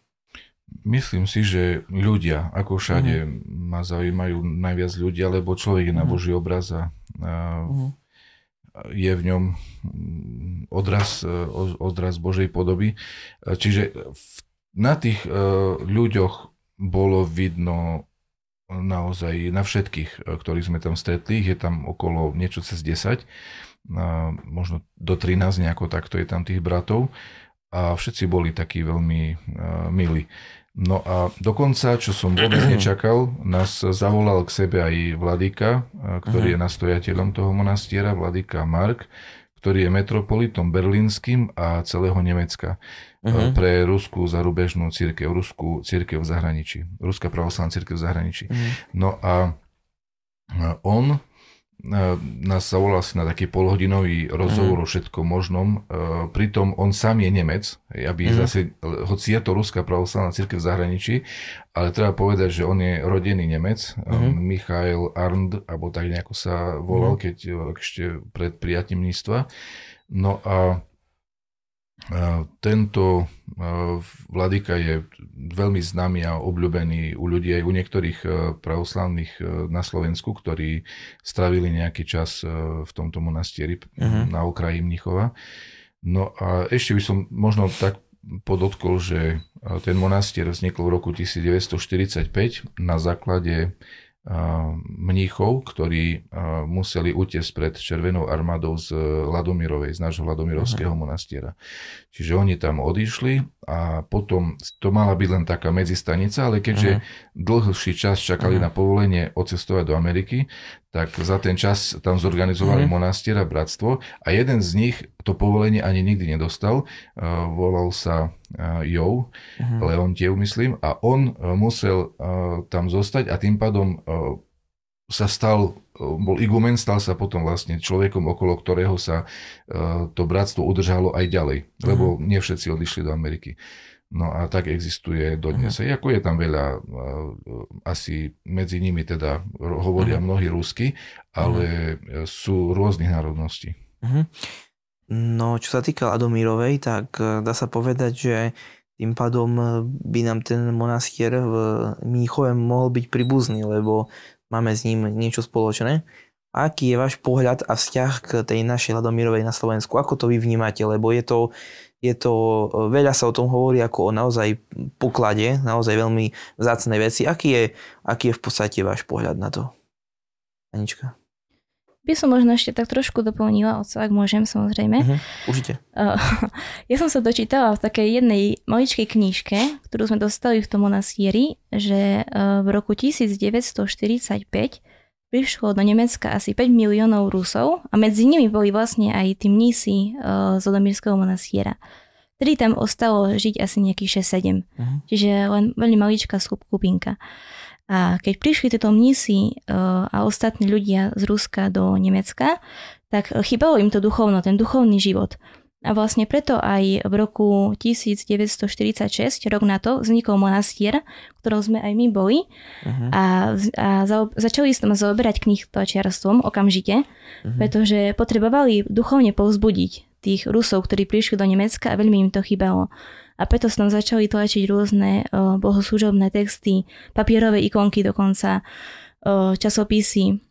[0.83, 3.71] Myslím si, že ľudia, ako všade, mm.
[3.71, 6.11] ma zaujímajú najviac ľudia, lebo človek je na mhm.
[6.11, 7.91] Boží obraz a Uh-huh.
[8.93, 9.43] Je v ňom
[9.81, 11.33] mm, odraz, e,
[11.81, 12.93] odraz Božej podoby.
[12.93, 12.95] E,
[13.57, 13.89] čiže
[14.77, 15.29] na tých e,
[15.81, 18.05] ľuďoch bolo vidno
[18.69, 23.23] naozaj na všetkých, ktorých sme tam stretli, je tam okolo niečo cez 10,
[24.43, 27.07] možno do 13 nejako takto je tam tých bratov
[27.71, 29.39] a všetci boli takí veľmi
[29.95, 30.27] milí.
[30.77, 35.87] No a dokonca, čo som vôbec nečakal, nás zavolal k sebe aj Vladika,
[36.27, 39.07] ktorý je nastojateľom toho monastiera, Vladika Mark,
[39.57, 42.77] ktorý je metropolitom berlínskym a celého Nemecka
[43.25, 43.51] uh-huh.
[43.57, 48.45] pre ruskú zarubežnú církev, ruskú církev v zahraničí, ruská pravoslavná církev v zahraničí.
[48.47, 48.69] Uh-huh.
[48.93, 49.57] No a
[50.85, 51.19] on
[52.43, 54.83] nás zavolal si na taký polhodinový rozhovor mm.
[54.83, 55.67] o všetkom možnom.
[56.35, 57.63] Pritom on sám je Nemec,
[57.95, 58.33] aby mm.
[58.43, 61.15] zase, hoci je to Ruská pravoslavná církev v zahraničí,
[61.71, 64.35] ale treba povedať, že on je rodený Nemec, mm.
[64.35, 67.21] Michael Arnd, alebo tak nejako sa volal, mm.
[67.23, 67.35] keď
[67.79, 68.03] ešte
[68.35, 69.47] pred prijatím mnístva.
[70.11, 70.83] No a
[72.63, 73.27] tento
[74.29, 75.03] vladyka je
[75.35, 78.19] veľmi známy a obľúbený u ľudí aj u niektorých
[78.61, 80.85] pravoslavných na Slovensku, ktorí
[81.25, 82.45] stravili nejaký čas
[82.85, 84.29] v tomto monastieri uh-huh.
[84.29, 85.33] na okraji Mnichova.
[86.05, 87.99] No a ešte by som možno tak
[88.45, 89.41] podotkol, že
[89.83, 92.31] ten monastier vznikol v roku 1945
[92.79, 93.73] na základe
[94.83, 96.27] mníchov, ktorí
[96.67, 98.91] museli utiesť pred Červenou armádou z
[99.23, 101.07] Ladomirovej, z nášho Ladomirovského uh-huh.
[101.07, 101.55] monastiera.
[102.11, 103.39] Čiže oni tam odišli
[103.71, 107.39] a potom to mala byť len taká medzistanica, ale keďže uh-huh.
[107.39, 108.67] dlhší čas čakali uh-huh.
[108.67, 110.51] na povolenie odcestovať do Ameriky,
[110.97, 112.97] tak za ten čas tam zorganizovali uh-huh.
[112.97, 116.89] monastier a bratstvo a jeden z nich to povolenie ani nikdy nedostal.
[117.13, 119.93] Uh, volal sa uh, Joe, uh-huh.
[119.93, 122.17] Leontiev myslím, a on uh, musel
[122.73, 124.01] tam zostať a tým pádom
[125.07, 129.23] sa stal, bol igumen, stal sa potom vlastne človekom, okolo ktorého sa
[130.11, 133.55] to bratstvo udržalo aj ďalej, lebo nie všetci odišli do Ameriky.
[134.07, 135.83] No a tak existuje dodnes.
[135.83, 135.99] Uh-huh.
[135.99, 136.79] Ako je tam veľa,
[137.83, 140.27] asi medzi nimi teda hovoria uh-huh.
[140.27, 140.95] mnohí rusky,
[141.35, 142.23] ale uh-huh.
[142.23, 143.75] sú rôznych národností.
[143.99, 144.23] Uh-huh.
[145.07, 148.35] No, čo sa týka Adomírovej, tak e, dá sa povedať, že
[148.99, 151.55] tým pádom e, by nám ten monastier v
[152.03, 154.11] Míchove mohol byť príbuzný, lebo
[154.51, 156.03] máme s ním niečo spoločné.
[156.65, 160.01] Aký je váš pohľad a vzťah k tej našej Ladomírovej na Slovensku?
[160.01, 160.81] Ako to vy vnímate?
[160.81, 161.53] Lebo je to,
[162.01, 162.33] je to,
[162.89, 164.57] veľa sa o tom hovorí ako o naozaj
[164.97, 167.29] poklade, naozaj veľmi vzácnej veci.
[167.29, 167.63] Aký je,
[168.01, 169.69] aký je v podstate váš pohľad na to?
[170.73, 171.13] Anička.
[172.07, 174.97] By som možno ešte tak trošku doplnila, ak môžem samozrejme.
[175.03, 175.19] Uh-huh,
[175.51, 175.83] určite.
[176.87, 179.59] Ja som sa dočítala v takej jednej maličkej knižke,
[179.91, 183.75] ktorú sme dostali v tom monastieri, že v roku 1945
[185.29, 190.15] prišlo do Nemecka asi 5 miliónov Rusov a medzi nimi boli vlastne aj tí mnísi
[190.57, 191.75] z Odomírskeho monastiera.
[192.37, 194.61] Vtedy tam ostalo žiť asi nejakých 6-7.
[194.61, 194.61] Uh-huh.
[194.77, 194.97] Mhm.
[195.09, 197.17] Čiže len veľmi maličká skupinka.
[197.87, 199.73] A keď prišli tieto mnísi e,
[200.11, 202.59] a ostatní ľudia z Ruska do Nemecka,
[203.07, 205.39] tak chýbalo im to duchovno, ten duchovný život.
[205.85, 211.79] A vlastne preto aj v roku 1946, rok na to, vznikol monastier, v ktorom sme
[211.85, 212.49] aj my boli
[212.81, 213.13] uh-huh.
[213.13, 213.23] a,
[213.77, 217.55] a za, začali sme zaoberať knih tlačiarstvom okamžite, uh-huh.
[217.61, 219.91] pretože potrebovali duchovne povzbudiť
[220.25, 222.89] tých Rusov, ktorí prišli do Nemecka a veľmi im to chýbalo
[223.37, 230.41] a preto sa tam začali tlačiť rôzne uh, bohoslužobné texty, papierové ikonky dokonca, uh, časopisy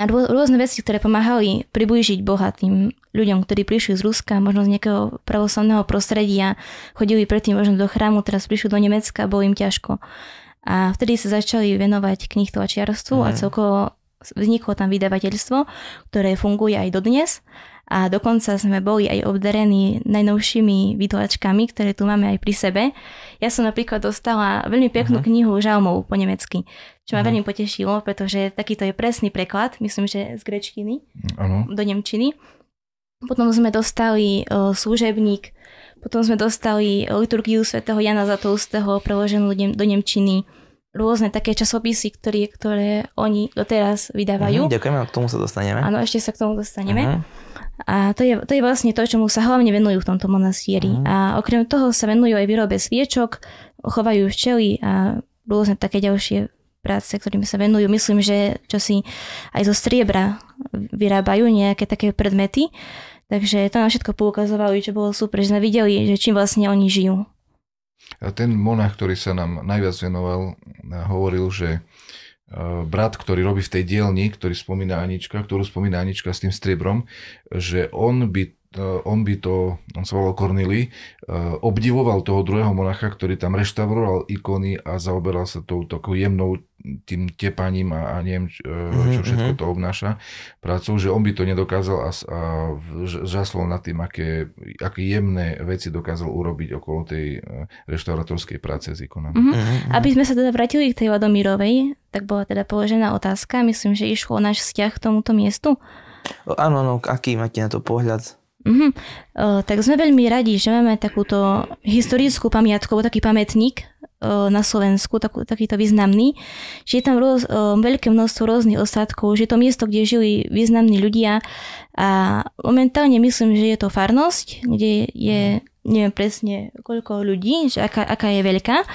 [0.00, 4.64] a rô, rôzne veci, ktoré pomáhali priblížiť Boha tým ľuďom, ktorí prišli z Ruska, možno
[4.64, 6.56] z nejakého pravoslavného prostredia,
[6.96, 10.00] chodili predtým možno do chrámu, teraz prišli do Nemecka, bolo im ťažko.
[10.62, 13.24] A vtedy sa začali venovať knih tlačiarstvu mm.
[13.26, 13.78] a celkovo
[14.22, 15.66] vzniklo tam vydavateľstvo,
[16.08, 17.42] ktoré funguje aj dodnes
[17.92, 22.82] a dokonca sme boli aj obdarení najnovšími vytlačkami, ktoré tu máme aj pri sebe.
[23.42, 25.28] Ja som napríklad dostala veľmi peknú uh-huh.
[25.28, 26.64] knihu žalmov po nemecky,
[27.02, 27.28] čo ma uh-huh.
[27.30, 31.02] veľmi potešilo, pretože takýto je presný preklad, myslím, že z grečtiny
[31.34, 31.66] uh-huh.
[31.70, 32.34] do nemčiny.
[33.22, 35.54] Potom sme dostali uh, služebník,
[36.02, 40.42] potom sme dostali liturgiu svätého Jana Zatoustého preloženú do nemčiny
[40.92, 44.66] rôzne také časopisy, ktoré, ktoré oni doteraz vydávajú.
[44.66, 45.78] Uh-huh, ďakujeme, k tomu sa dostaneme.
[45.80, 47.02] Áno, ešte sa k tomu dostaneme.
[47.02, 47.22] Uh-huh.
[47.86, 50.92] A to je, to je vlastne to, čomu sa hlavne venujú v tomto monastieri.
[50.92, 51.04] Mm.
[51.08, 53.42] A okrem toho sa venujú aj výrobe sviečok,
[53.82, 56.46] chovajú včely a rôzne také ďalšie
[56.82, 57.86] práce, ktorými sa venujú.
[57.86, 59.06] Myslím, že čo si
[59.54, 60.42] aj zo striebra
[60.74, 62.68] vyrábajú nejaké také predmety.
[63.30, 66.90] Takže to nám všetko poukazovali, čo bolo super, že sme videli, že čím vlastne oni
[66.92, 67.24] žijú.
[68.20, 70.58] A ten monach, ktorý sa nám najviac venoval,
[71.08, 71.80] hovoril, že
[72.52, 76.52] Eh, brat, ktorý robí v tej dielni, ktorý spomína Anička, ktorú spomína Anička s tým
[76.52, 77.08] striebrom,
[77.48, 83.10] že on by on by to, on sa volal Cornely, eh, obdivoval toho druhého monacha,
[83.10, 86.60] ktorý tam reštauroval ikony a zaoberal sa tou takou jemnou
[87.06, 89.58] tým tepaním a, a neviem, čo mhm, všetko mhm.
[89.58, 90.10] to obnáša
[90.58, 92.38] prácou, že on by to nedokázal a, a
[93.06, 94.50] žaslo nad tým, aké,
[94.82, 97.38] aké jemné veci dokázal urobiť okolo tej
[97.86, 99.38] reštauratorskej práce s ikonami.
[99.38, 99.94] Mm-hmm.
[99.94, 104.10] Aby sme sa teda vrátili k tej Ladomírovej, tak bola teda položená otázka, myslím, že
[104.10, 105.78] išlo o náš vzťah k tomuto miestu.
[106.46, 108.41] Áno, no, aký máte na to pohľad?
[108.62, 108.90] Mm-hmm.
[109.42, 113.86] O, tak sme veľmi radi, že máme takúto historickú pamiatku, taký pamätník
[114.22, 116.38] na Slovensku, takú, takýto významný,
[116.86, 117.42] že je tam roz,
[117.82, 121.42] veľké množstvo rôznych ostatkov, že je to miesto, kde žili významní ľudia.
[121.98, 125.40] A momentálne myslím, že je to farnosť, kde je
[125.82, 128.86] neviem presne koľko ľudí, že aká, aká je veľká,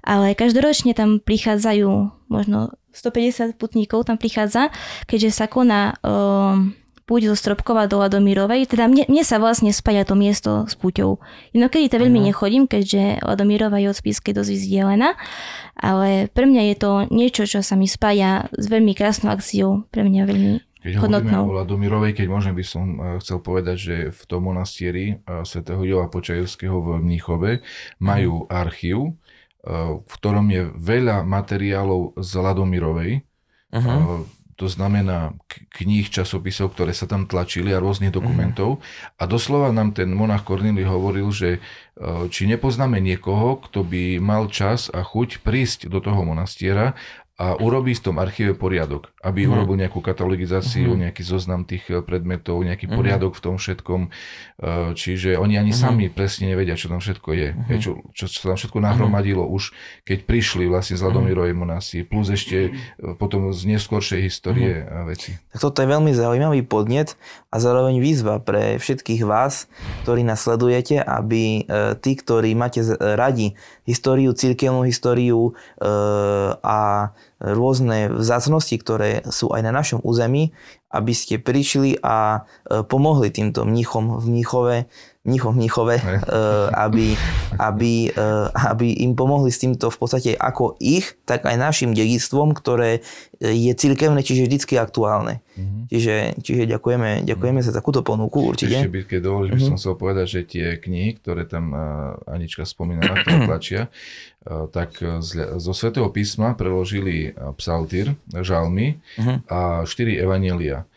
[0.00, 1.88] ale každoročne tam prichádzajú
[2.32, 4.72] možno 150 putníkov tam prichádza,
[5.04, 6.72] keďže sa koná um,
[7.10, 11.18] púť zo Stropkova do Ladomírovej, teda mne, mne sa vlastne spája to miesto s púťou.
[11.50, 12.30] Inokedy to veľmi uh-huh.
[12.30, 15.18] nechodím, keďže Ladomírova je od Spískej dosť vzdialená,
[15.74, 20.06] ale pre mňa je to niečo, čo sa mi spája s veľmi krásnou akciou, pre
[20.06, 20.52] mňa veľmi
[20.86, 21.44] keď hodnotnou.
[21.44, 25.42] hovoríme o Ladomírovej, keď môžem, by som eh, chcel povedať, že v tom monastieri eh,
[25.42, 27.50] svätého Jova Počajovského v Mníchove
[27.98, 28.54] majú uh-huh.
[28.54, 29.18] archív,
[29.66, 33.12] eh, v ktorom je veľa materiálov z Ladomírovej.
[33.74, 35.32] Uh-huh to znamená
[35.72, 38.76] kníh, časopisov, ktoré sa tam tlačili a rôznych dokumentov.
[38.76, 38.80] Mm.
[39.16, 41.58] A doslova nám ten monach Corneli hovoril, že e,
[42.28, 46.92] či nepoznáme niekoho, kto by mal čas a chuť prísť do toho monastiera
[47.40, 49.50] a urobí v tom archíve poriadok, aby mm.
[49.56, 51.08] urobil nejakú katalogizáciu, mm.
[51.08, 52.92] nejaký zoznam tých eh, predmetov, nejaký mm.
[52.92, 54.12] poriadok v tom všetkom.
[54.60, 55.80] Eh, čiže oni ani mm.
[55.80, 57.48] sami presne nevedia, čo tam všetko je.
[57.56, 57.80] Mm.
[57.80, 59.56] Čo, čo, čo tam všetko nahromadilo mm.
[59.56, 59.72] už,
[60.04, 63.16] keď prišli vlastne z Ladomírovej monasy, plus ešte mm.
[63.16, 65.08] potom z neskôršej histórie mm.
[65.08, 65.32] veci.
[65.56, 67.16] Tak toto je veľmi zaujímavý podnet
[67.48, 69.64] a zároveň výzva pre všetkých vás,
[70.04, 71.64] ktorí nás sledujete, aby
[72.04, 73.56] tí, ktorí máte radi
[73.88, 75.56] históriu, církevnú históriu
[76.62, 80.52] a rôzne vzácnosti, ktoré sú aj na našom území,
[80.90, 84.76] aby ste prišli a e, pomohli týmto mnichom v Mnichove,
[85.22, 86.04] mnichom v Mnichove, e,
[86.74, 87.14] aby,
[87.62, 92.58] aby, e, aby im pomohli s týmto v podstate ako ich, tak aj našim dedictvom,
[92.58, 93.06] ktoré
[93.38, 95.46] je cirkevné, čiže vždycky aktuálne.
[95.54, 95.82] Mm-hmm.
[95.94, 98.74] Čiže, čiže ďakujeme, ďakujeme za takúto ponuku určite.
[98.74, 99.62] Ešte by, keď dovolíš, mm-hmm.
[99.62, 101.70] by som chcel povedať, že tie knihy, ktoré tam
[102.26, 103.80] Anička spomínala, ktoré tlačia,
[104.46, 104.96] tak
[105.60, 109.44] zo svätého písma preložili psaltír, žalmy uh-huh.
[109.52, 110.88] a štyri evanielia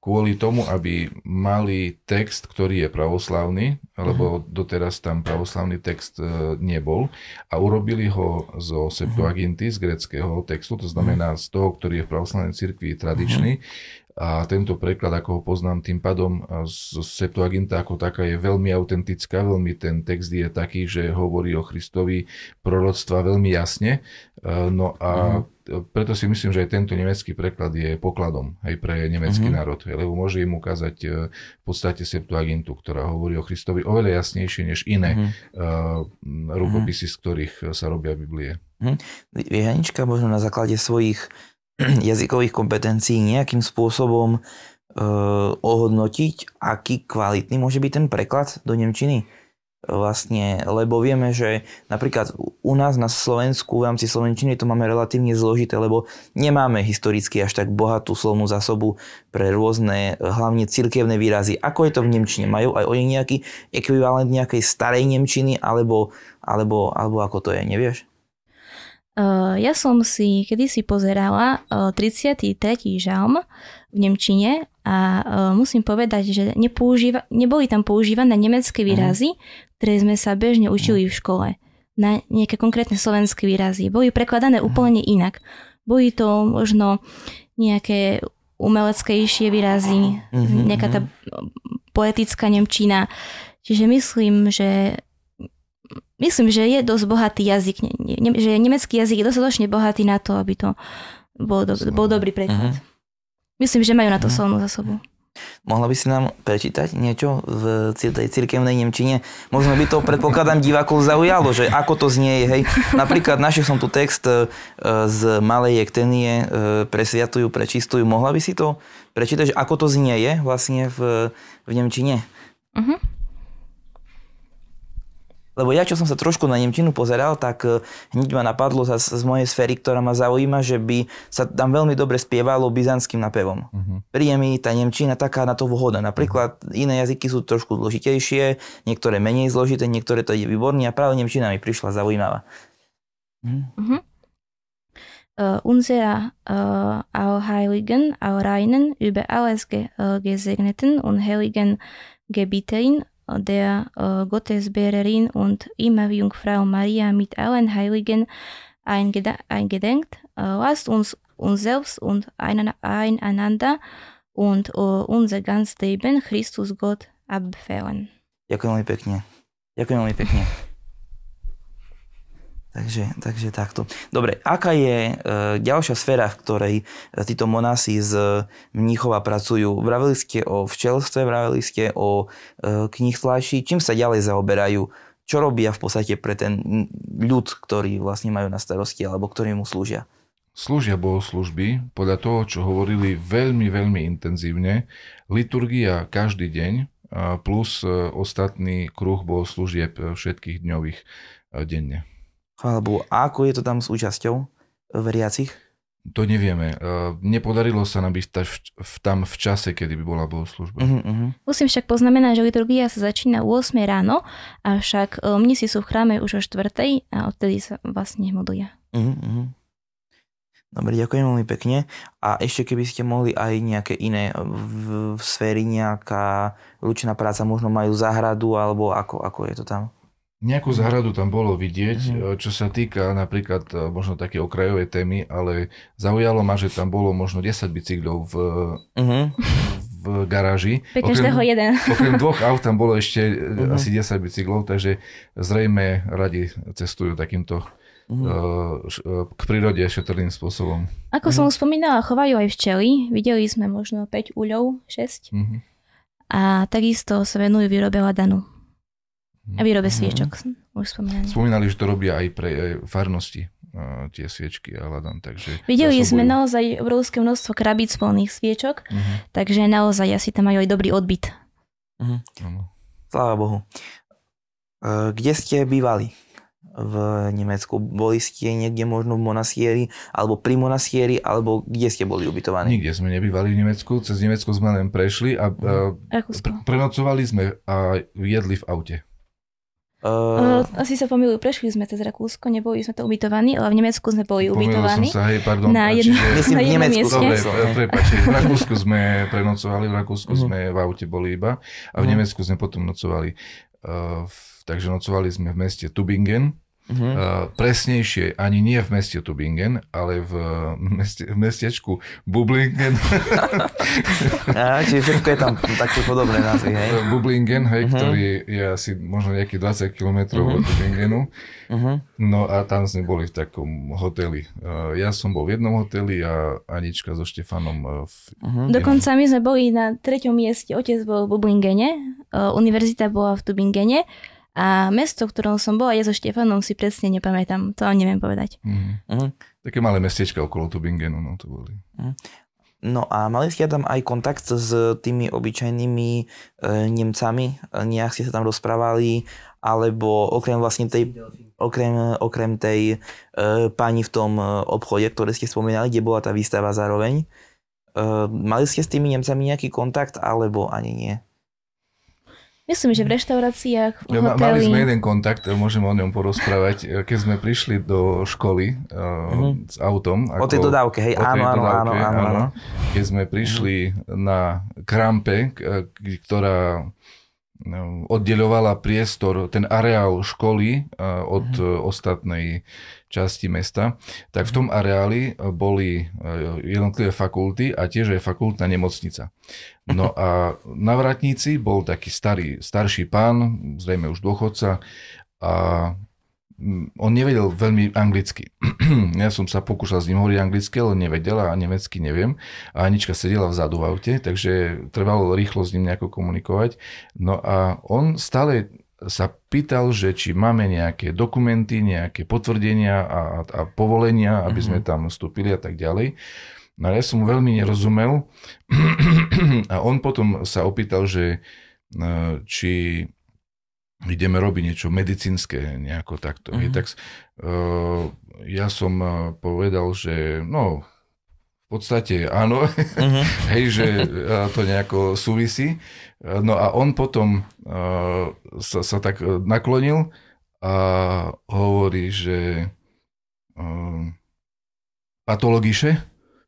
[0.00, 4.48] kvôli tomu, aby mali text, ktorý je pravoslavný, lebo uh-huh.
[4.48, 7.12] doteraz tam pravoslavný text e, nebol,
[7.52, 12.12] a urobili ho zo Septuaginty, z greckého textu, to znamená z toho, ktorý je v
[12.16, 17.96] pravoslavnej cirkvi tradičný, uh-huh a tento preklad, ako ho poznám, tým pádom z Septuaginta ako
[17.96, 22.28] taká je veľmi autentická, veľmi ten text je taký, že hovorí o Kristovi
[22.60, 24.04] proroctva veľmi jasne.
[24.44, 25.88] E, no a uh-huh.
[25.96, 29.56] preto si myslím, že aj tento nemecký preklad je pokladom aj pre nemecký uh-huh.
[29.56, 34.68] národ, lebo môže im ukázať e, v podstate Septuagintu, ktorá hovorí o Kristovi oveľa jasnejšie
[34.68, 36.04] než iné uh-huh.
[36.52, 38.60] rukopisy, z ktorých sa robia Biblie.
[38.84, 39.00] Uh-huh.
[39.32, 41.24] Viehanička možno na základe svojich
[42.10, 44.40] jazykových kompetencií nejakým spôsobom e,
[45.60, 49.24] ohodnotiť, aký kvalitný môže byť ten preklad do Nemčiny.
[49.80, 55.32] Vlastne, lebo vieme, že napríklad u nás na Slovensku v rámci Slovenčiny to máme relatívne
[55.32, 56.04] zložité, lebo
[56.36, 59.00] nemáme historicky až tak bohatú slovnú zásobu
[59.32, 61.56] pre rôzne, hlavne cirkevné výrazy.
[61.56, 62.44] Ako je to v Nemčine?
[62.44, 63.36] Majú aj oni nejaký
[63.72, 66.12] ekvivalent nejakej starej Nemčiny, alebo,
[66.44, 68.09] alebo, alebo ako to je, nevieš?
[69.20, 72.56] Uh, ja som si kedysi pozerala uh, 33.
[72.96, 73.44] žalm
[73.92, 79.36] v Nemčine a uh, musím povedať, že nepoužíva, neboli tam používané nemecké výrazy,
[79.76, 81.48] ktoré sme sa bežne učili v škole
[82.00, 83.92] na nejaké konkrétne slovenské výrazy.
[83.92, 85.44] Boli prekladané úplne inak.
[85.84, 87.04] Boli to možno
[87.60, 88.24] nejaké
[88.56, 90.16] umeleckejšie výrazy,
[90.64, 91.00] nejaká tá
[91.92, 93.04] poetická Nemčina.
[93.68, 94.96] Čiže myslím, že
[96.20, 100.20] myslím, že je dosť bohatý jazyk, ne, ne, že nemecký jazyk je dostatočne bohatý na
[100.20, 100.76] to, aby to
[101.40, 102.76] bol, do, bol dobrý preklad.
[102.76, 103.60] Uh-huh.
[103.60, 104.44] Myslím, že majú na to uh-huh.
[104.44, 105.00] solnú zásobu.
[105.62, 109.22] Mohla by si nám prečítať niečo v tej cirkevnej Nemčine?
[109.54, 112.62] Možno by to, predpokladám, divákov zaujalo, že ako to znie, hej.
[112.96, 114.50] Napríklad našiel som tu text e,
[115.06, 116.44] z Malej Ektenie e,
[116.88, 118.02] pre sviatujú, pre čistú.
[118.02, 118.82] Mohla by si to
[119.14, 121.30] prečítať, že ako to znie je vlastne v,
[121.64, 122.26] v Nemčine?
[122.74, 122.98] Uh-huh.
[125.58, 127.82] Lebo ja, čo som sa trošku na Nemčinu pozeral, tak e,
[128.14, 131.98] hneď ma napadlo z, z mojej sféry, ktorá ma zaujíma, že by sa tam veľmi
[131.98, 133.66] dobre spievalo byzantským napevom.
[133.68, 133.98] Uh-huh.
[134.14, 135.98] Príde mi tá Nemčina taká na to vhodná.
[135.98, 136.72] Napríklad uh-huh.
[136.72, 141.50] iné jazyky sú trošku zložitejšie, niektoré menej zložité, niektoré to je výborné a práve Nemčina
[141.50, 142.46] mi prišla zaujímavá.
[143.42, 143.66] Uh-huh.
[143.74, 144.00] Uh-huh.
[145.40, 147.00] Uh, unser uh,
[149.00, 151.78] über alles ge, uh, gesegneten und heiligen
[152.28, 153.04] Gebieterin
[153.38, 158.26] der äh, Gottesbeererin und immer Jungfrau Maria mit allen Heiligen
[158.84, 160.18] eingedenkt.
[160.36, 163.80] Äh, lasst uns uns selbst und einander
[164.32, 168.08] und äh, unser ganz Leben Christus Gott abfällen.
[168.50, 169.16] Ďakujem veľmi pekne.
[169.78, 170.69] Ďakujem veľmi pekne.
[172.80, 173.84] Takže, takže takto.
[174.08, 175.14] Dobre, aká je e,
[175.60, 176.82] ďalšia sféra, v ktorej e,
[177.28, 179.84] títo monasi z Mníchova pracujú?
[179.84, 183.60] Vravili ste o včelstve, vravili ste o e, knih tlači.
[183.60, 184.88] Čím sa ďalej zaoberajú?
[185.28, 186.88] Čo robia v podstate pre ten
[187.20, 190.08] ľud, ktorý vlastne majú na starosti alebo ktorý mu slúžia?
[190.56, 194.88] Slúžia bohoslužby podľa toho, čo hovorili veľmi, veľmi intenzívne.
[195.28, 196.72] Liturgia každý deň
[197.44, 201.04] plus e, ostatný kruh bohoslúžieb všetkých dňových e,
[201.68, 202.08] denne.
[202.60, 204.44] Alebo ako je to tam s účasťou
[204.96, 205.52] veriacich?
[206.16, 206.80] To nevieme.
[207.20, 208.26] Nepodarilo sa nám byť
[209.04, 210.80] tam v čase, kedy by bola bohoslužba.
[210.80, 211.28] Uh-huh, uh-huh.
[211.44, 214.24] Musím však poznamenať, že liturgia sa začína o 8 ráno,
[214.64, 216.72] avšak e, mnisi sú v chráme už o 4
[217.12, 218.72] a odtedy sa vlastne modlia.
[218.96, 219.46] Uh-huh, uh-huh.
[220.72, 221.84] Dobre, ďakujem veľmi pekne.
[222.24, 227.68] A ešte keby ste mohli aj nejaké iné v, v sféry, nejaká ručná práca, možno
[227.68, 229.92] majú záhradu, alebo ako, ako je to tam?
[230.40, 232.40] Nejakú záhradu tam bolo vidieť, mm-hmm.
[232.40, 235.68] čo sa týka napríklad e, možno také okrajovej témy, ale
[236.00, 238.34] zaujalo ma, že tam bolo možno 10 bicyklov v,
[238.96, 239.24] mm-hmm.
[240.00, 240.80] v garáži.
[240.96, 241.72] Pre každého okrem, jeden.
[241.92, 243.76] Okrem dvoch aut tam bolo ešte mm-hmm.
[243.76, 244.96] asi 10 bicyklov, takže
[245.36, 247.60] zrejme radi cestujú takýmto
[248.08, 249.36] mm-hmm.
[249.36, 250.88] k prírode šetrným spôsobom.
[251.12, 251.36] Ako mm-hmm.
[251.36, 253.12] som už spomínala, chovajú aj včely.
[253.12, 255.36] Videli sme možno 5 úľov, 6.
[255.36, 255.58] Mm-hmm.
[256.32, 258.46] A takisto sa venujú výrobe ladanu.
[259.54, 260.36] A výrobe sviečok,
[260.72, 261.26] už spomínali.
[261.26, 262.50] Spomínali, že to robia aj pre
[262.84, 263.48] farnosti.
[263.70, 265.18] uh, tie sviečky a hľadám.
[265.20, 270.58] Takže Videli sme naozaj obrovské množstvo krabíc plných sviečok, Mhm, takže naozaj asi tam majú
[270.58, 271.30] aj dobrý odbyt.
[271.96, 272.16] Mhm.
[272.44, 272.60] áno.
[273.06, 273.58] Sláva Bohu.
[274.78, 276.10] E, Kde ste bývali
[276.72, 276.94] v
[277.32, 277.76] Nemecku?
[277.76, 282.74] Boli ste niekde možno v monastieri, alebo pri monastieri, alebo kde ste boli ubytovaní?
[282.74, 286.42] Nikde sme nebývali v Nemecku, cez Nemecko sme len prešli a uh, Rakúsko.
[286.42, 288.96] pre, prenocovali sme a jedli v aute.
[290.00, 293.84] Uh, Uh, asi sa pomilujú, prešli sme cez Rakúsko, neboli sme to ubytovaní, ale v
[293.84, 295.08] Nemecku sme boli Pomýlil som ubytovaní.
[295.08, 295.68] sa, hej, pardon.
[295.68, 297.20] Na jedno- čiže- jednom mieste.
[297.20, 300.40] Dobre, v Rakúsku sme prenocovali, v Rakúsku Mhm.
[300.40, 302.10] sme v aute boli iba a v Mhm.
[302.10, 303.36] Nemecku sme potom nocovali.
[303.80, 306.56] Uh, v- takže nocovali sme v meste Tubingen,
[306.90, 307.12] uh-huh.
[307.12, 307.16] uh,
[307.54, 310.32] presnejšie ani nie v meste Tubingen, ale v,
[310.76, 312.98] meste, v mestečku Bublingen,
[314.86, 316.90] čiže všetko je tam také podobné názvy, hej?
[317.08, 317.92] Bublingen, hej, Mhm.
[317.92, 320.50] ktorý je asi možno nejakých 20 km Mhm.
[320.50, 321.20] od Tubingenu.
[321.70, 321.96] Uh-huh.
[322.18, 324.50] No a tam sme boli v takom hoteli.
[324.58, 328.66] Uh, ja som bol v jednom hoteli a Anička so Štefanom v Uh-huh.
[328.72, 331.88] Dokonca my sme boli na treťom mieste, otec bol v Bublingene,
[332.32, 333.98] uh, univerzita bola v Tubingene
[334.54, 338.18] a mesto, v ktorom som bola, ja so Štefanom si presne nepamätám, to vám neviem
[338.18, 338.58] povedať.
[338.66, 338.90] Mhm.
[339.06, 339.28] Mhm.
[339.60, 341.76] Také malé mestečka okolo Tubingenu, no to boli.
[342.80, 344.72] No a mali ste tam aj kontakt s
[345.04, 346.24] tými obyčajnými e,
[346.88, 347.60] Nemcami?
[347.76, 349.28] Nejak ste sa tam rozprávali?
[349.60, 351.12] Alebo okrem vlastne tej,
[351.60, 352.96] okrem, okrem tej
[353.36, 357.24] e, pani v tom e, obchode, ktoré ste spomínali, kde bola tá výstava zároveň, e,
[358.32, 361.14] mali ste s tými Nemcami nejaký kontakt, alebo ani nie?
[362.70, 364.84] Myslím, že v reštauráciách, v ma- mali sme hoteli...
[364.84, 367.02] jeden kontakt, môžem o ňom porozprávať.
[367.02, 369.50] Keď sme prišli do školy uh, Mhm.
[369.66, 370.30] s autom.
[370.30, 371.14] O tej dodávke, hej?
[371.14, 372.44] Áno, áno, áno, dodávke, áno, áno.
[372.92, 374.40] Keď sme prišli na
[374.84, 375.90] krampe, k-
[376.22, 376.86] ktorá
[377.60, 381.58] no, oddeľovala priestor, ten areál školy uh, od Mhm.
[381.58, 382.62] uh, ostatnej
[383.10, 383.98] časti mesta,
[384.30, 389.34] tak v tom areáli uh, boli uh, jednotlivé fakulty a tiež aj fakultná nemocnica.
[389.90, 394.78] No a na Vratníci bol taký starý, starší pán, zrejme už dôchodca
[395.42, 395.52] a
[396.54, 398.54] mm, on nevedel veľmi anglicky.
[399.22, 402.38] ja som sa pokúšal s ním hovoriť anglicky, ale nevedel a nemecky neviem.
[402.76, 406.78] A Anička sedela vzadu v aute, takže trvalo rýchlo s ním nejako komunikovať.
[407.18, 408.70] No a on stále
[409.08, 415.08] sa pýtal, že či máme nejaké dokumenty, nejaké potvrdenia a, a, povolenia, aby sme tam
[415.08, 416.20] vstúpili a tak ďalej.
[416.80, 418.28] No ja som mu veľmi nerozumel
[419.72, 421.40] a on potom sa opýtal, že
[421.92, 423.04] e, či
[424.08, 426.56] ideme robiť niečo medicínske nejako takto.
[426.56, 426.60] Mhm.
[426.60, 426.72] Mm-hmm.
[426.72, 426.84] Tak
[427.44, 428.04] uh,
[428.48, 430.88] ja som uh, povedal, že no
[431.70, 433.22] v podstate áno, Uh-huh.
[433.54, 433.86] hej, že
[434.50, 435.78] to nejako súvisí.
[436.18, 440.10] No a on potom uh, sa, sa tak uh, naklonil
[440.60, 440.74] a
[441.46, 442.68] hovorí, že
[443.54, 444.02] uh,
[445.24, 446.02] patologiše,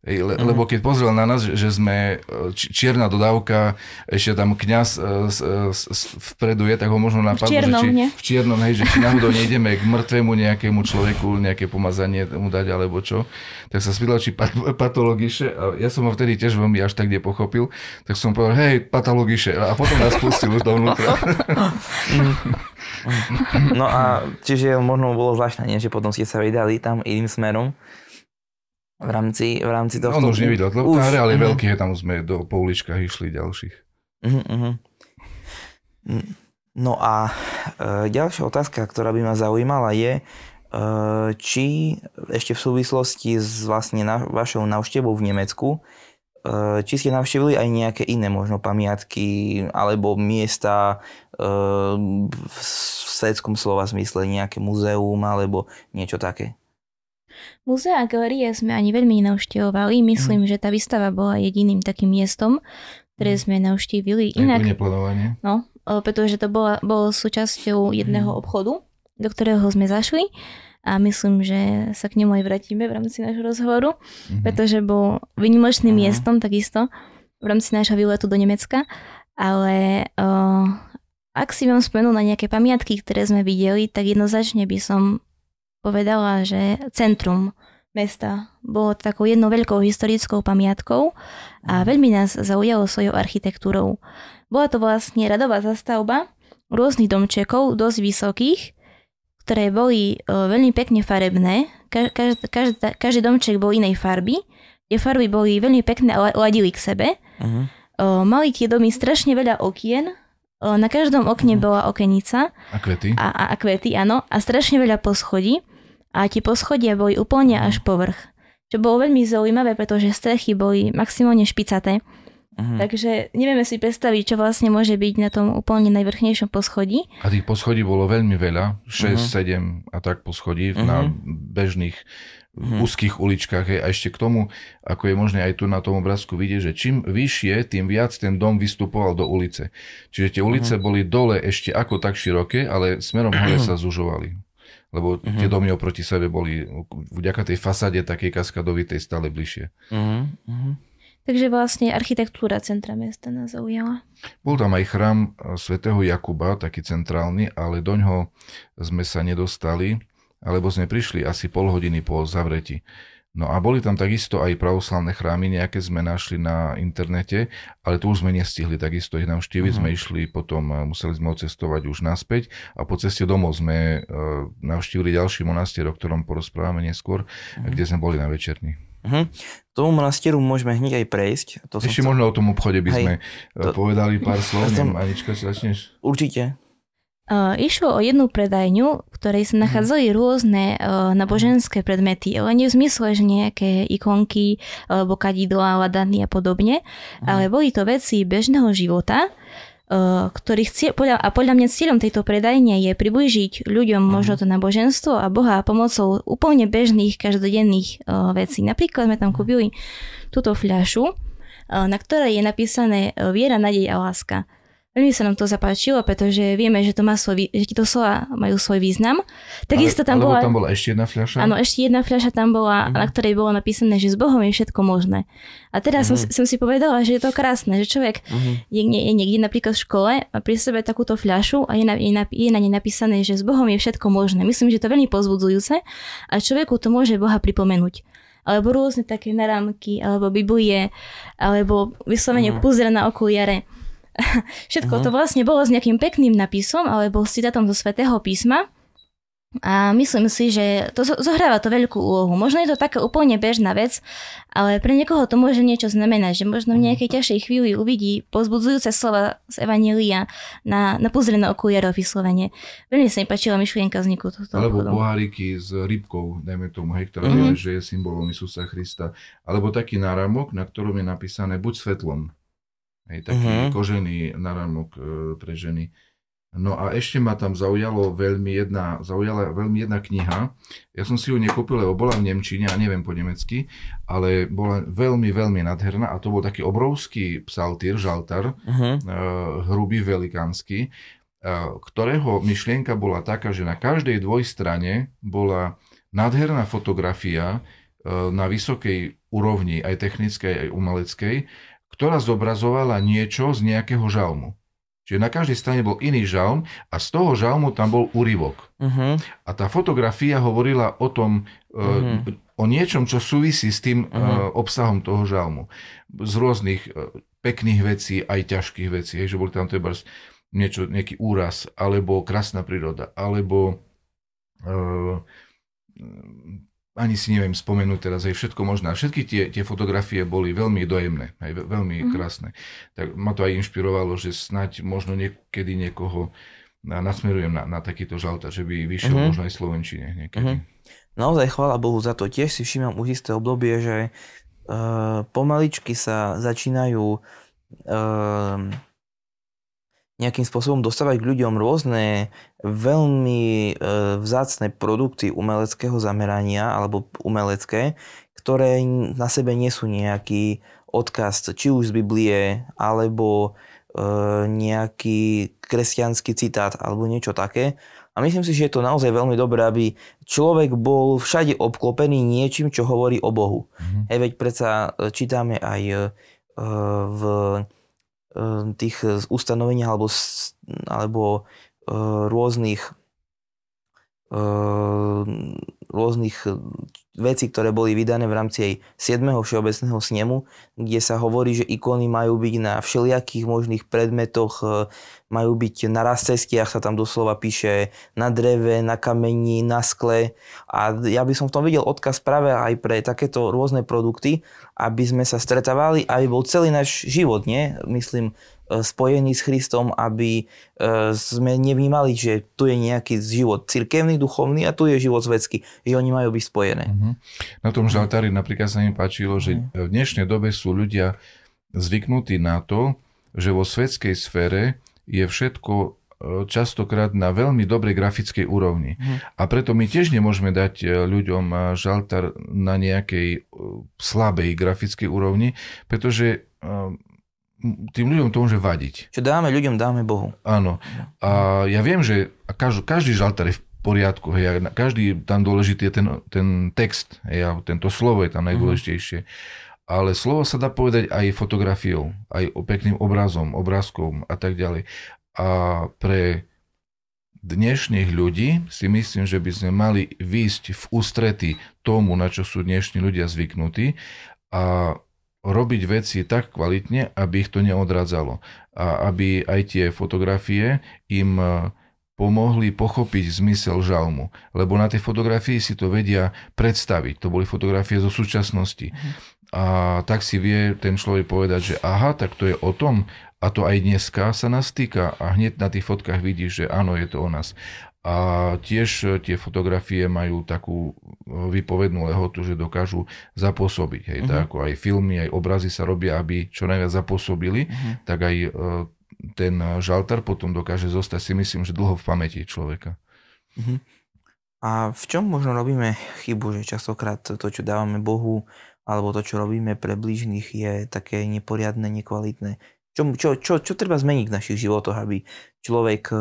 [0.04, 0.42] le, Mhm.
[0.44, 5.00] lebo keď pozrel na nás, že, sme e, či- čierna dodávka, ešte tam kňaz e,
[5.28, 8.58] s- e, s- s- vpredu je, tak ho možno napadlo, čiernom, že či, v čiernom,
[8.60, 13.30] hej, že či náhodou nejdeme k mŕtvemu nejakému človeku, nejaké pomazanie mu dať alebo čo.
[13.68, 17.06] Tak sa spýtal, či pat, patologiše, a ja som ho vtedy tiež veľmi až tak
[17.06, 17.70] nepochopil,
[18.02, 21.14] tak som povedal, hej, patologiše, a potom nás pustil už dovnútra.
[23.72, 24.02] No a
[24.40, 25.78] čiže možno bolo zvláštne, nie?
[25.78, 27.74] že potom ste sa vydali tam iným smerom
[29.02, 30.14] v rámci, v rámci toho...
[30.14, 33.34] On už nevidel, lebo Už, tá areál je veľký, tam sme do, po uličkách išli
[33.34, 33.74] ďalších.
[34.22, 34.74] Uh-huh, uh-huh.
[36.72, 40.22] No a e, ďalšia otázka, ktorá by ma zaujímala je, e,
[41.36, 41.98] či
[42.32, 45.68] ešte v súvislosti s vlastne na, vašou návštevou v Nemecku,
[46.46, 51.02] e, či ste navštívili aj nejaké iné možno pamiatky alebo miesta
[51.36, 51.46] e,
[52.40, 52.58] v
[53.10, 56.56] svetskom slova zmysle, nejaké muzeum alebo niečo také.
[57.62, 60.02] Múzea a galerie sme ani veľmi nenavštevovali.
[60.02, 62.58] Myslím, že tá výstava bola jediným takým miestom,
[63.14, 64.34] ktoré sme navštívili.
[64.34, 64.66] Inak...
[65.42, 65.54] No,
[65.86, 68.38] e, pretože to bola, bolo súčasťou jedného Mhm.
[68.38, 68.72] obchodu,
[69.20, 70.26] do ktorého sme zašli
[70.82, 73.94] a myslím, že sa k nemu aj vrátime v rámci nášho rozhovoru,
[74.26, 74.42] Mhm.
[74.42, 76.00] pretože bol vynimočným Mhm.
[76.02, 76.90] miestom takisto
[77.38, 78.82] v rámci nášho výletu do Nemecka,
[79.34, 80.66] ale uh,
[81.32, 85.22] ak si vám spomenul na nejaké pamiatky, ktoré sme videli, tak jednoznačne by som
[85.82, 87.50] povedala, že centrum
[87.92, 91.12] mesta bolo takou jednou veľkou historickou pamiatkou
[91.68, 94.00] a veľmi nás zaujalo svojou architektúrou.
[94.48, 96.30] Bola to vlastne radová zastavba
[96.72, 98.60] rôznych domčekov, dosť vysokých,
[99.44, 101.68] ktoré boli e, veľmi pekne farebné.
[101.92, 104.40] Ka- Každý, každý, každý domček bol inej farby.
[104.88, 107.08] Tie farby boli veľmi pekné a la- ladili k sebe.
[107.36, 107.68] Uh-huh.
[108.24, 110.16] Mali tie domy strašne veľa okien.
[110.62, 113.12] O, na každom okne bola okenica A kvety?
[113.18, 114.22] a, a, a kvety, áno.
[114.30, 115.60] A strašne veľa poschodí.
[116.12, 118.16] A tie poschodia boli úplne až povrch.
[118.68, 122.00] Čo bolo veľmi zaujímavé, pretože strechy boli maximálne špicaté.
[122.52, 122.76] Mhm.
[122.78, 127.08] Takže nevieme si predstaviť, čo vlastne môže byť na tom úplne najvrchnejšom poschodí.
[127.24, 129.28] A tých poschodí bolo veľmi veľa, 6, Mhm.
[129.28, 130.84] 7 a tak poschodí Mhm.
[130.84, 131.08] na
[131.48, 131.96] bežných
[132.52, 132.84] Mhm.
[132.84, 133.64] úzkých uličkách.
[133.66, 133.80] Hej.
[133.80, 134.40] A ešte k tomu,
[134.84, 138.36] ako je možné aj tu na tom obrázku vidieť, že čím vyššie, tým viac ten
[138.36, 139.72] dom vystupoval do ulice.
[140.12, 140.82] Čiže tie ulice Mhm.
[140.84, 144.36] boli dole ešte ako tak široké, ale smerom hore sa zužovali.
[144.92, 145.52] Lebo tie Mhm.
[145.52, 146.68] domy oproti sebe boli
[147.10, 149.72] vďaka tej fasáde takej kaskadovitej stále bližšie.
[149.88, 150.20] Mhm.
[150.46, 150.70] Mhm.
[151.22, 154.02] Takže vlastne architektúra centra mesta nás zaujala.
[154.42, 158.26] Bol tam aj chrám e, svätého Jakuba, taký centrálny, ale doňho
[158.74, 160.02] sme sa nedostali,
[160.42, 162.82] alebo sme prišli asi pol hodiny po zavretí.
[163.32, 167.48] No a boli tam takisto aj pravoslavné chrámy, nejaké sme našli na internete,
[167.80, 169.78] ale tu už sme nestihli takisto ich navštíviť, Mhm.
[169.78, 173.98] sme išli potom, e, museli sme odcestovať už naspäť a po ceste domov sme e,
[174.58, 177.24] navštívili ďalší monastier, o ktorom porozprávame neskôr,
[177.56, 177.68] Mhm.
[177.68, 178.76] kde sme boli na večerni.
[179.02, 179.26] K
[179.72, 181.48] tomu monastieru môžeme hneď aj prejsť.
[181.66, 183.00] To Ešte chcel- možno o tom obchode by Hej.
[183.00, 183.20] sme e,
[183.58, 185.90] To- povedali pár slov, som- Anička, si začneš?
[185.98, 186.54] Určite.
[187.30, 192.66] Uh, išlo o jednu predajňu, v ktorej sa nachádzali rôzne uh, náboženské predmety, ale nie
[192.66, 194.58] v zmysle, že nejaké ikonky
[194.90, 196.82] alebo kadidlá, ladany a podobne,
[197.22, 202.26] ale boli to veci bežného života, uh, ktorých cieľ, podľa, a podľa mňa cieľom tejto
[202.26, 208.66] predajne je priblížiť ľuďom možno to náboženstvo a Boha pomocou úplne bežných každodenných uh, vecí.
[208.66, 209.70] Napríklad sme tam kúpili
[210.34, 211.14] túto fľašu,
[211.70, 213.00] na ktorej je napísané
[213.30, 214.44] viera, nádej a láska.
[214.92, 218.60] Veľmi sa nám to zapáčilo, pretože vieme, že, to má svoj, že tieto slova majú
[218.60, 219.24] svoj význam.
[219.64, 220.44] Takisto tam bola...
[220.44, 221.40] tam bola ešte jedna fľaša?
[221.40, 223.00] Áno, ešte jedna fľaša tam bola, Mhm.
[223.00, 225.24] na ktorej bolo napísané, že s Bohom je všetko možné.
[225.72, 226.28] A teraz som, Mhm.
[226.28, 228.52] som si povedala, že je to krásne, že človek Mhm.
[228.68, 232.12] je, je niekde napríklad v škole a pri sebe takúto fľašu a je na, je,
[232.12, 234.44] na, je na nej napísané, že s Bohom je všetko možné.
[234.44, 235.80] Myslím, že to je veľmi pozbudzujúce
[236.28, 238.04] a človeku to môže Boha pripomenúť.
[238.44, 240.92] Alebo rôzne také narámky, alebo Biblie,
[241.40, 242.60] alebo vyslovene Mhm.
[242.60, 243.64] púzre na okuliare.
[244.68, 245.02] Všetko Mhm.
[245.02, 248.68] to vlastne bolo s nejakým pekným napisom, alebo s citátom zo svätého písma.
[249.60, 252.32] A myslím si, že to zo- zohráva to veľkú úlohu.
[252.34, 254.00] Možno je to taká úplne bežná vec,
[254.48, 258.88] ale pre niekoho to môže niečo znamenať, že možno v nejakej ťažšej chvíli uvidí pozbudzujúce
[258.90, 260.24] slova z Evanília
[260.64, 262.48] na, na pozrené okuliarov vyslovene.
[262.88, 264.88] Veľmi sa mi páčila myšlienka vzniku tohto Alebo obchodu.
[264.90, 267.34] poháriky s rybkou, dajme tomu, hej, ktorá Mhm.
[267.34, 269.12] vieme, že je symbolom Isusa Krista.
[269.44, 272.32] Alebo taký náramok, na ktorom je napísané buď svetlom.
[273.04, 273.70] Hej, taký Mhm.
[273.70, 275.00] kožený náramok e,
[275.36, 275.90] pre ženy.
[276.52, 280.52] No a ešte ma tam zaujalo veľmi jedna, zaujala veľmi jedna kniha.
[280.92, 283.72] Ja som si ju nekúpil, lebo bola v Nemčine a neviem po nemecky,
[284.04, 288.88] ale bola veľmi, veľmi nádherná a to bol taký obrovský psaltír, žaltar, Mhm.
[289.00, 289.16] eh,
[289.64, 290.92] hrubý, velikánsky,
[291.40, 291.48] eh,
[291.82, 295.80] ktorého myšlienka bola taká, že na každej dvojstrane bola
[296.12, 297.64] nádherná fotografia
[298.04, 301.36] eh, na vysokej úrovni, aj technickej, aj umeleckej,
[302.02, 304.58] ktorá zobrazovala niečo z nejakého žalmu.
[305.06, 308.58] Čiže na každej strane bol iný žalm a z toho žalmu tam bol úryvok.
[308.82, 309.22] Mhm.
[309.46, 312.26] A tá fotografia hovorila o tom, Mhm.
[312.26, 314.18] uh, o niečom, čo súvisí s tým Mhm.
[314.18, 315.70] uh, obsahom toho žalmu.
[316.10, 319.94] Z rôznych uh, pekných vecí, aj ťažkých vecí, hej, že boli tam treba
[320.50, 323.78] niečo, nejaký úraz, alebo krásna príroda, alebo
[324.66, 325.22] uh,
[326.92, 328.92] ani si neviem spomenúť teraz aj všetko možné.
[328.92, 332.10] A všetky tie, tie fotografie boli veľmi dojemné, aj ve- veľmi Mhm.
[332.12, 332.48] krásne.
[332.92, 336.32] Tak ma to aj inšpirovalo, že snať možno niekedy niekoho
[336.82, 339.24] na- nasmerujem na, na takýto žalta, že by vyšiel Mhm.
[339.26, 340.52] možno aj v Slovenčine niekedy.
[340.52, 340.60] Mhm.
[341.12, 342.24] Naozaj chvála Bohu za to.
[342.24, 343.96] Tiež si všímam už isté obdobie, že
[344.62, 347.18] uh, pomaličky sa začínajú
[347.82, 348.56] uh,
[350.22, 352.30] nejakým spôsobom dostávať k ľuďom rôzne
[352.62, 357.98] veľmi uh, vzácne produkty umeleckého zamerania alebo umelecké,
[358.38, 358.82] ktoré
[359.18, 360.62] na sebe nesú nejaký
[360.92, 363.58] odkaz, či už z Biblie, alebo
[363.98, 367.80] uh, nejaký kresťanský citát, alebo niečo také.
[368.12, 369.84] A myslím si, že je to naozaj veľmi dobré, aby
[370.28, 373.72] človek bol všade obklopený niečím, čo hovorí o Bohu.
[373.80, 374.00] Mhm.
[374.12, 375.96] Hej, veď predsa e, čítame aj e,
[377.08, 377.81] v e,
[378.78, 378.96] tých
[379.28, 380.56] ustanoveniach alebo, s-
[380.88, 381.44] alebo
[381.84, 381.94] e,
[382.32, 382.94] rôznych
[384.32, 384.40] e,
[385.92, 386.36] rôznych
[387.12, 388.72] vecí, ktoré boli vydané v rámci aj
[389.20, 389.20] 7.
[389.44, 390.36] všeobecného snemu,
[390.80, 394.88] kde sa hovorí, že ikony majú byť na všelijakých možných predmetoch, e,
[395.28, 400.32] majú byť na rastceskiach, sa tam doslova píše na dreve, na kameni, na skle.
[400.68, 404.40] A ja by som v tom videl odkaz práve aj pre takéto rôzne produkty,
[404.76, 407.76] aby sme sa stretávali, aby bol celý náš život, nie?
[407.84, 408.32] Myslím,
[408.70, 410.46] spojení s Christom, aby
[411.12, 415.98] sme nevnímali, že tu je nejaký život cirkevný, duchovný a tu je život svetský, že
[415.98, 416.86] oni majú byť spojené.
[416.88, 417.12] Uh-huh.
[417.60, 419.86] Na tom žaltári napríklad sa mi páčilo, že uh-huh.
[419.86, 421.20] v dnešnej dobe sú ľudia
[421.76, 422.96] zvyknutí na to,
[423.36, 426.02] že vo svetskej sfére je všetko
[426.46, 428.94] častokrát na veľmi dobrej grafickej úrovni.
[428.98, 429.18] Hmm.
[429.34, 433.38] A preto my tiež nemôžeme dať e, ľuďom e, žaltar na nejakej e,
[433.98, 435.58] slabej grafickej úrovni,
[435.90, 436.46] pretože
[437.94, 439.14] tým ľuďom to môže vadiť.
[439.14, 440.34] Čo dáme ľuďom, dáme Bohu.
[440.42, 440.82] Áno.
[441.22, 445.92] A ja viem, že každý, každý žaltar je v poriadku, hej, každý tam dôležitý je
[445.92, 448.54] ten, ten text, hej, tento slovo je tam mhm.
[448.54, 449.18] najdôležitejšie.
[449.22, 449.30] Hmm.
[449.82, 454.86] Ale slovo sa dá povedať aj fotografiou, aj pekným obrazom, obrázkom a tak ďalej.
[455.36, 455.46] A
[455.98, 456.46] pre
[457.42, 461.50] dnešných ľudí si myslím, že by sme mali výjsť v ústrety
[461.82, 463.98] tomu, na čo sú dnešní ľudia zvyknutí
[464.54, 464.94] a
[465.42, 468.38] robiť veci tak kvalitne, aby ich to neodradzalo.
[468.78, 470.78] A aby aj tie fotografie
[471.10, 471.68] im e,
[472.14, 474.30] pomohli pochopiť zmysel žalmu.
[474.54, 477.18] Lebo na tej fotografii si to vedia predstaviť.
[477.18, 478.94] To boli fotografie zo súčasnosti.
[478.94, 479.10] Mhm.
[479.52, 479.64] A
[480.08, 483.04] tak si vie ten človek povedať, že aha, tak to je o tom,
[483.42, 486.94] a to aj dneska sa nás týka a hneď na tých fotkách vidíš, že áno,
[486.94, 487.58] je to o nás.
[488.02, 488.14] A
[488.58, 490.92] tiež e, tie fotografie majú takú e,
[491.54, 493.06] vypovednú lehotu, že dokážu
[493.38, 494.02] zapôsobiť.
[494.10, 494.30] Hej, uh-huh.
[494.30, 498.02] tak ako aj filmy, aj obrazy sa robia, aby čo najviac zapôsobili, uh-huh.
[498.02, 498.48] tak aj e,
[499.38, 502.98] ten žaltar potom dokáže zostať si myslím, že dlho v pamäti človeka.
[503.54, 503.78] Uh-huh.
[504.66, 505.94] A v čom možno robíme
[506.26, 508.50] chybu, že častokrát to, čo dávame Bohu,
[508.82, 512.58] alebo to, čo robíme pre blížnych, je také neporiadne, nekvalitné.
[512.98, 515.22] Čo, čo, čo, čo treba zmeniť v našich životoch, aby
[515.62, 516.12] človek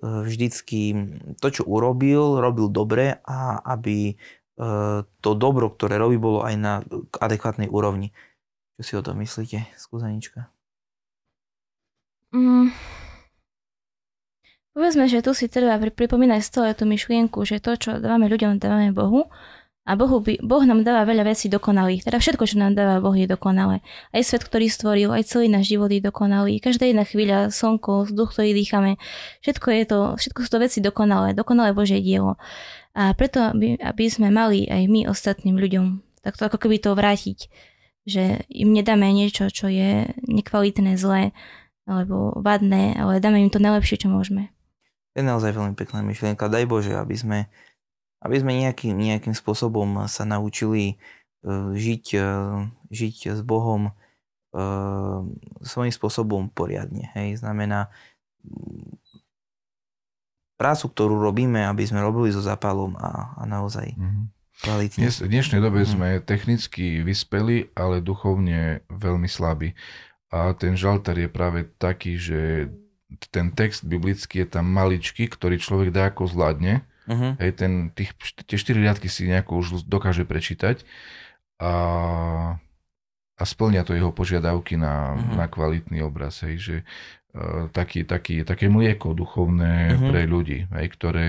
[0.00, 0.96] vždycky
[1.38, 4.14] to, čo urobil, robil dobre a aby e,
[5.04, 6.72] to dobro, ktoré robí, bolo aj na
[7.20, 8.16] adekvátnej úrovni.
[8.80, 10.48] Čo si o tom myslíte, skúzanička?
[12.32, 12.72] Mm.
[14.70, 18.94] Povedzme, že tu si treba pripomínať stále tú myšlienku, že to, čo dávame ľuďom, dávame
[18.94, 19.28] Bohu
[19.88, 22.04] a Bohu by, Boh nám dáva veľa vecí dokonalých.
[22.04, 23.80] Teda všetko, čo nám dáva Boh je dokonalé.
[24.12, 26.60] Aj svet, ktorý stvoril, aj celý náš život je dokonalý.
[26.60, 29.00] Každá jedna chvíľa, slnko, vzduch, ktorý dýchame,
[29.40, 31.32] všetko, je to, všetko sú to veci dokonalé.
[31.32, 32.36] Dokonalé Božie dielo.
[32.92, 37.48] A preto, aby, aby sme mali aj my ostatným ľuďom takto ako keby to vrátiť.
[38.04, 41.32] Že im nedáme niečo, čo je nekvalitné, zlé
[41.88, 44.52] alebo vadné, ale dáme im to najlepšie, čo môžeme.
[45.16, 46.46] Je naozaj veľmi pekná myšlienka.
[46.46, 47.38] Daj Bože, aby sme
[48.20, 50.94] aby sme nejakým, nejakým spôsobom sa naučili e,
[51.72, 52.28] žiť, e,
[52.92, 53.92] žiť s Bohom e,
[55.64, 57.08] svojím spôsobom poriadne.
[57.16, 57.40] Hej.
[57.40, 57.88] Znamená
[60.60, 64.24] prácu, ktorú robíme, aby sme robili so zápalom a, a naozaj mm-hmm.
[64.68, 65.00] kvalitne.
[65.00, 65.96] Dnes, v dnešnej dobe mm-hmm.
[65.96, 69.72] sme technicky vyspeli, ale duchovne veľmi slabí.
[70.28, 72.68] A ten žaltar je práve taký, že
[73.32, 77.34] ten text biblický je tam maličký, ktorý človek dá ako zvládne Uh-huh.
[77.42, 78.14] Hej, ten, tých,
[78.46, 80.86] tie štyri riadky si nejako už dokáže prečítať
[81.58, 81.74] a,
[83.34, 85.34] a splňa to jeho požiadavky na, uh-huh.
[85.34, 86.46] na kvalitný obraz.
[86.46, 86.76] Hej, že
[87.34, 90.08] uh, taký, taký, také mlieko duchovné uh-huh.
[90.14, 91.26] pre ľudí, hej, ktoré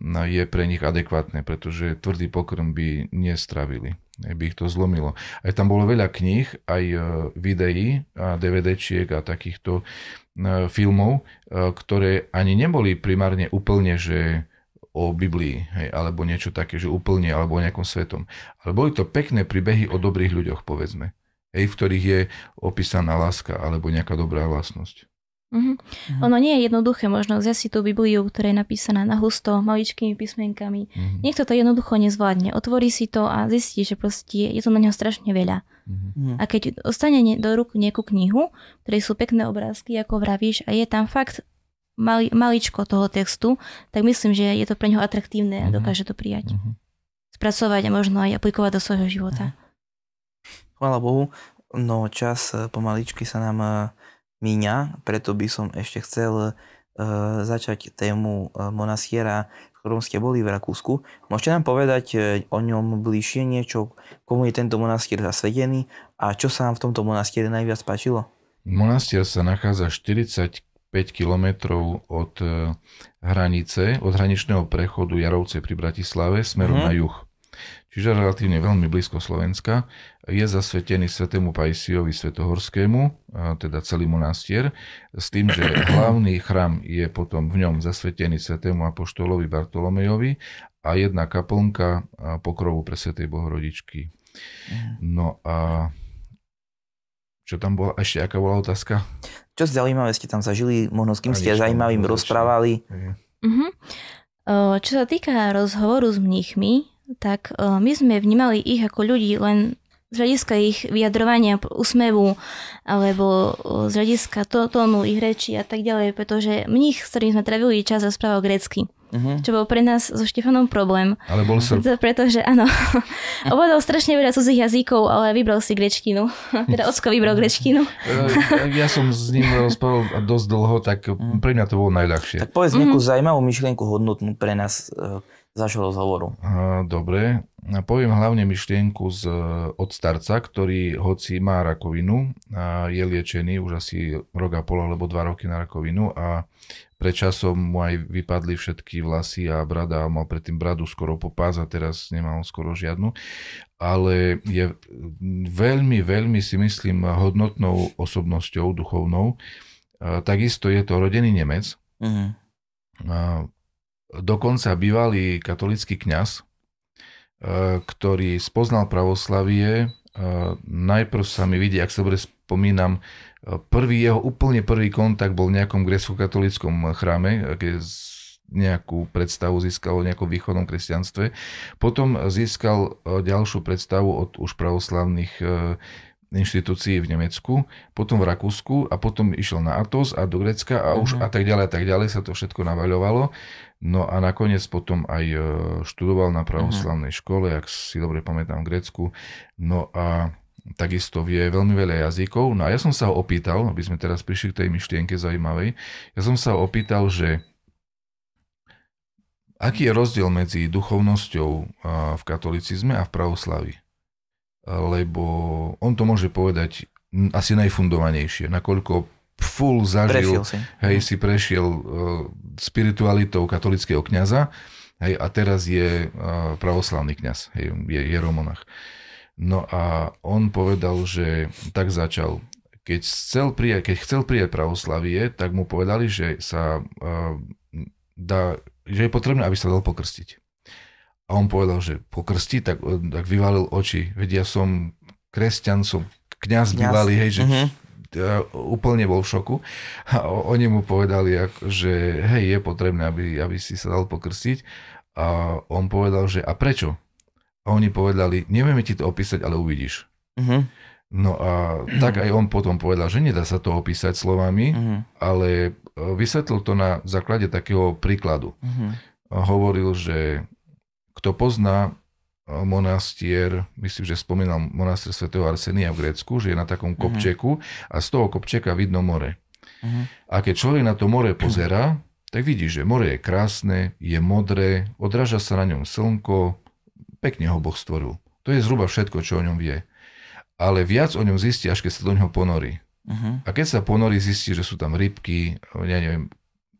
[0.00, 5.16] no, je pre nich adekvátne, pretože tvrdý pokrm by nestravili, by ich to zlomilo.
[5.40, 6.98] Aj tam bolo veľa kníh, aj e,
[7.36, 9.82] videí a DVDčiek a takýchto e,
[10.68, 14.44] filmov, e, ktoré ani neboli primárne úplne, že
[14.96, 18.24] o Biblii, hej, alebo niečo také, že úplne, alebo o nejakom svetom.
[18.64, 21.12] Ale boli to pekné príbehy o dobrých ľuďoch, povedzme,
[21.52, 22.20] hej, v ktorých je
[22.56, 25.04] opísaná láska alebo nejaká dobrá vlastnosť.
[25.46, 25.76] Mm-hmm.
[25.78, 26.22] Mm-hmm.
[26.26, 30.18] Ono nie je jednoduché možno vziať si tú Bibliu, ktorá je napísaná na husto, maličkými
[30.18, 30.90] písmenkami.
[30.90, 31.22] Mm-hmm.
[31.22, 32.50] Niekto to jednoducho nezvládne.
[32.50, 35.62] Otvorí si to a zistí, že proste je to na neho strašne veľa.
[35.86, 36.42] Mm-hmm.
[36.42, 38.50] A keď ostane do rúk nejakú knihu,
[38.82, 41.46] ktorej sú pekné obrázky, ako vravíš, a je tam fakt
[41.96, 43.56] mali, maličko toho textu,
[43.90, 45.74] tak myslím, že je to pre neho atraktívne a mhm.
[45.80, 46.52] dokáže to prijať.
[46.52, 46.76] Uh-huh.
[47.34, 49.44] Spracovať a možno aj aplikovať do svojho života.
[49.52, 49.64] Uh-huh.
[50.76, 51.32] Chvála Bohu,
[51.72, 53.72] no čas eh, pomaličky sa nám eh,
[54.44, 56.52] míňa, preto by som ešte chcel uh,
[57.40, 61.00] začať tému monastiera, v ktorom ste boli v Rakúsku.
[61.32, 62.20] Môžete nám povedať
[62.52, 63.96] o ňom bližšie niečo,
[64.28, 65.88] komu je tento monastier zasvedený
[66.20, 68.28] a čo sa vám v tomto monastiere najviac páčilo?
[68.68, 70.60] Monastier sa nachádza 40
[70.96, 72.72] 5 kilometrov od e,
[73.20, 76.88] hranice, od hraničného prechodu Jarovce pri Bratislave smerom uh-huh.
[76.88, 77.12] na juh.
[77.92, 79.88] Čiže relatívne veľmi blízko Slovenska.
[80.28, 84.76] Je zasvetený svetému Pajsiovi Svetohorskému, teda celý monastier,
[85.16, 85.64] s tým, že
[85.96, 90.36] hlavný chrám je potom v ňom zasvetený svetému apoštolovi Bartolomejovi
[90.84, 92.04] a jedna kaplnka
[92.44, 94.12] pokrovu pre svetej Bohorodičky.
[94.12, 94.92] Uh-huh.
[95.00, 95.88] No a
[97.48, 99.08] čo tam bola, ešte aká bola otázka?
[99.56, 102.84] Čo zaujímavé ste tam zažili, možno s kým ste zaujímavým rozprávali?
[103.40, 103.72] Uh-huh.
[104.84, 106.84] Čo sa týka rozhovoru s mníchmi,
[107.16, 109.80] tak my sme vnímali ich ako ľudí len
[110.14, 112.38] z hľadiska ich vyjadrovania, úsmevu,
[112.86, 113.58] alebo
[113.90, 118.06] z hľadiska tónu ich reči a tak ďalej, pretože mních, s ktorým sme trávili čas,
[118.06, 118.86] rozprával grecky.
[119.12, 119.38] Uh-huh.
[119.42, 121.14] Čo bol pre nás so Štefanom problém.
[121.30, 121.78] Ale bol som...
[122.04, 122.66] Pretože áno,
[123.52, 126.26] ovládal strašne veľa cudzích jazykov, ale vybral si grečtinu.
[126.72, 127.86] teda Ocko vybral grečtinu.
[128.74, 131.06] ja som s ním rozprával dosť dlho, tak
[131.42, 132.42] pre mňa to bolo najľahšie.
[132.42, 133.08] Tak povedz nejakú uh-huh.
[133.14, 134.90] zaujímavú myšlienku hodnotnú pre nás
[135.56, 136.36] z našho rozhovoru.
[136.84, 137.48] Dobre,
[137.88, 139.24] poviem hlavne myšlienku z,
[139.72, 145.08] od starca, ktorý hoci má rakovinu a je liečený už asi rok a pol alebo
[145.08, 146.44] dva roky na rakovinu a
[147.00, 151.64] predčasom mu aj vypadli všetky vlasy a brada, mal predtým bradu skoro po pás a
[151.64, 153.16] teraz nemal skoro žiadnu,
[153.80, 154.76] ale je
[155.48, 159.40] veľmi, veľmi si myslím hodnotnou osobnosťou duchovnou.
[160.04, 161.80] Takisto je to rodený Nemec.
[161.96, 163.48] Uh-huh
[164.12, 166.42] dokonca bývalý katolický kňaz, e,
[167.82, 169.86] ktorý spoznal pravoslavie, e,
[170.66, 173.00] najprv sa mi vidí, ak sa dobre spomínam, e,
[173.58, 177.82] prvý jeho úplne prvý kontakt bol v nejakom grecko-katolickom chráme, keď
[178.46, 181.34] nejakú predstavu získal o nejakom východnom kresťanstve.
[181.82, 185.42] Potom získal ďalšiu predstavu od už pravoslavných
[186.34, 190.98] inštitúcií v Nemecku, potom v Rakúsku a potom išiel na Atos a do Grecka a
[190.98, 191.26] už uh-huh.
[191.26, 193.30] a tak ďalej a tak ďalej sa to všetko navaľovalo.
[193.76, 195.38] No a nakoniec potom aj e,
[195.84, 197.20] študoval na pravoslavnej uh-huh.
[197.20, 199.04] škole, ak si dobre pamätám v Grécku.
[199.60, 200.32] No a
[200.74, 202.56] takisto vie veľmi veľa jazykov.
[202.56, 205.76] No a ja som sa ho opýtal, aby sme teraz prišli k tej myšlienke zaujímavej,
[206.16, 207.44] ja som sa ho opýtal, že
[209.62, 211.50] aký je rozdiel medzi duchovnosťou
[212.18, 213.74] v katolicizme a v pravoslavi.
[214.66, 215.24] Lebo
[215.78, 216.90] on to môže povedať
[217.30, 219.06] asi najfundovanejšie, nakoľko
[219.36, 220.56] full zažil, si.
[220.80, 221.82] hej, si prešiel uh,
[222.58, 224.52] spiritualitou katolického kňaza,
[225.02, 228.64] hej, a teraz je uh, pravoslavný kňaz, hej, je, je romonach.
[229.36, 232.40] No a on povedal, že tak začal.
[232.88, 237.34] Keď chcel prijať, keď chcel prijať pravoslavie, tak mu povedali, že sa uh,
[238.16, 238.56] dá,
[238.88, 240.40] že je potrebné, aby sa dal pokrstiť.
[241.26, 242.78] A on povedal, že pokrstiť, tak,
[243.10, 244.14] tak vyvalil oči.
[244.14, 244.94] Veď ja som
[245.34, 246.06] kresťan, som
[246.38, 247.85] kňaz bývalý, hej, že uh-huh
[248.52, 249.56] úplne bol v šoku
[250.08, 254.64] a oni mu povedali, že hej, je potrebné, aby, aby si sa dal pokrstiť
[255.16, 257.00] a on povedal, že a prečo?
[257.66, 260.06] A oni povedali, nevieme ti to opísať, ale uvidíš.
[260.38, 260.62] Uh-huh.
[261.10, 264.98] No a tak aj on potom povedal, že nedá sa to opísať slovami, uh-huh.
[265.18, 268.54] ale e, vysvetlil to na základe takého príkladu.
[268.60, 268.90] Uh-huh.
[269.32, 270.46] A hovoril, že
[271.16, 271.96] kto pozná
[272.46, 277.00] monastier, myslím, že spomínal monastier svätého Arsenia v Grécku, že je na takom mhm.
[277.02, 277.58] kopčeku
[277.90, 279.34] a z toho kopčeka vidno more.
[279.82, 280.06] Uh-huh.
[280.30, 281.98] A keď človek na to more pozera,
[282.30, 286.58] tak vidí, že more je krásne, je modré, odráža sa na ňom slnko,
[287.18, 288.18] pekne ho Boh stvoril.
[288.46, 289.82] To je zhruba všetko, čo o ňom vie.
[290.56, 292.78] Ale viac o ňom zistí, až keď sa do ňoho ponorí.
[293.06, 293.42] Uh-huh.
[293.42, 296.30] A keď sa ponorí, zistí, že sú tam rybky, ja neviem,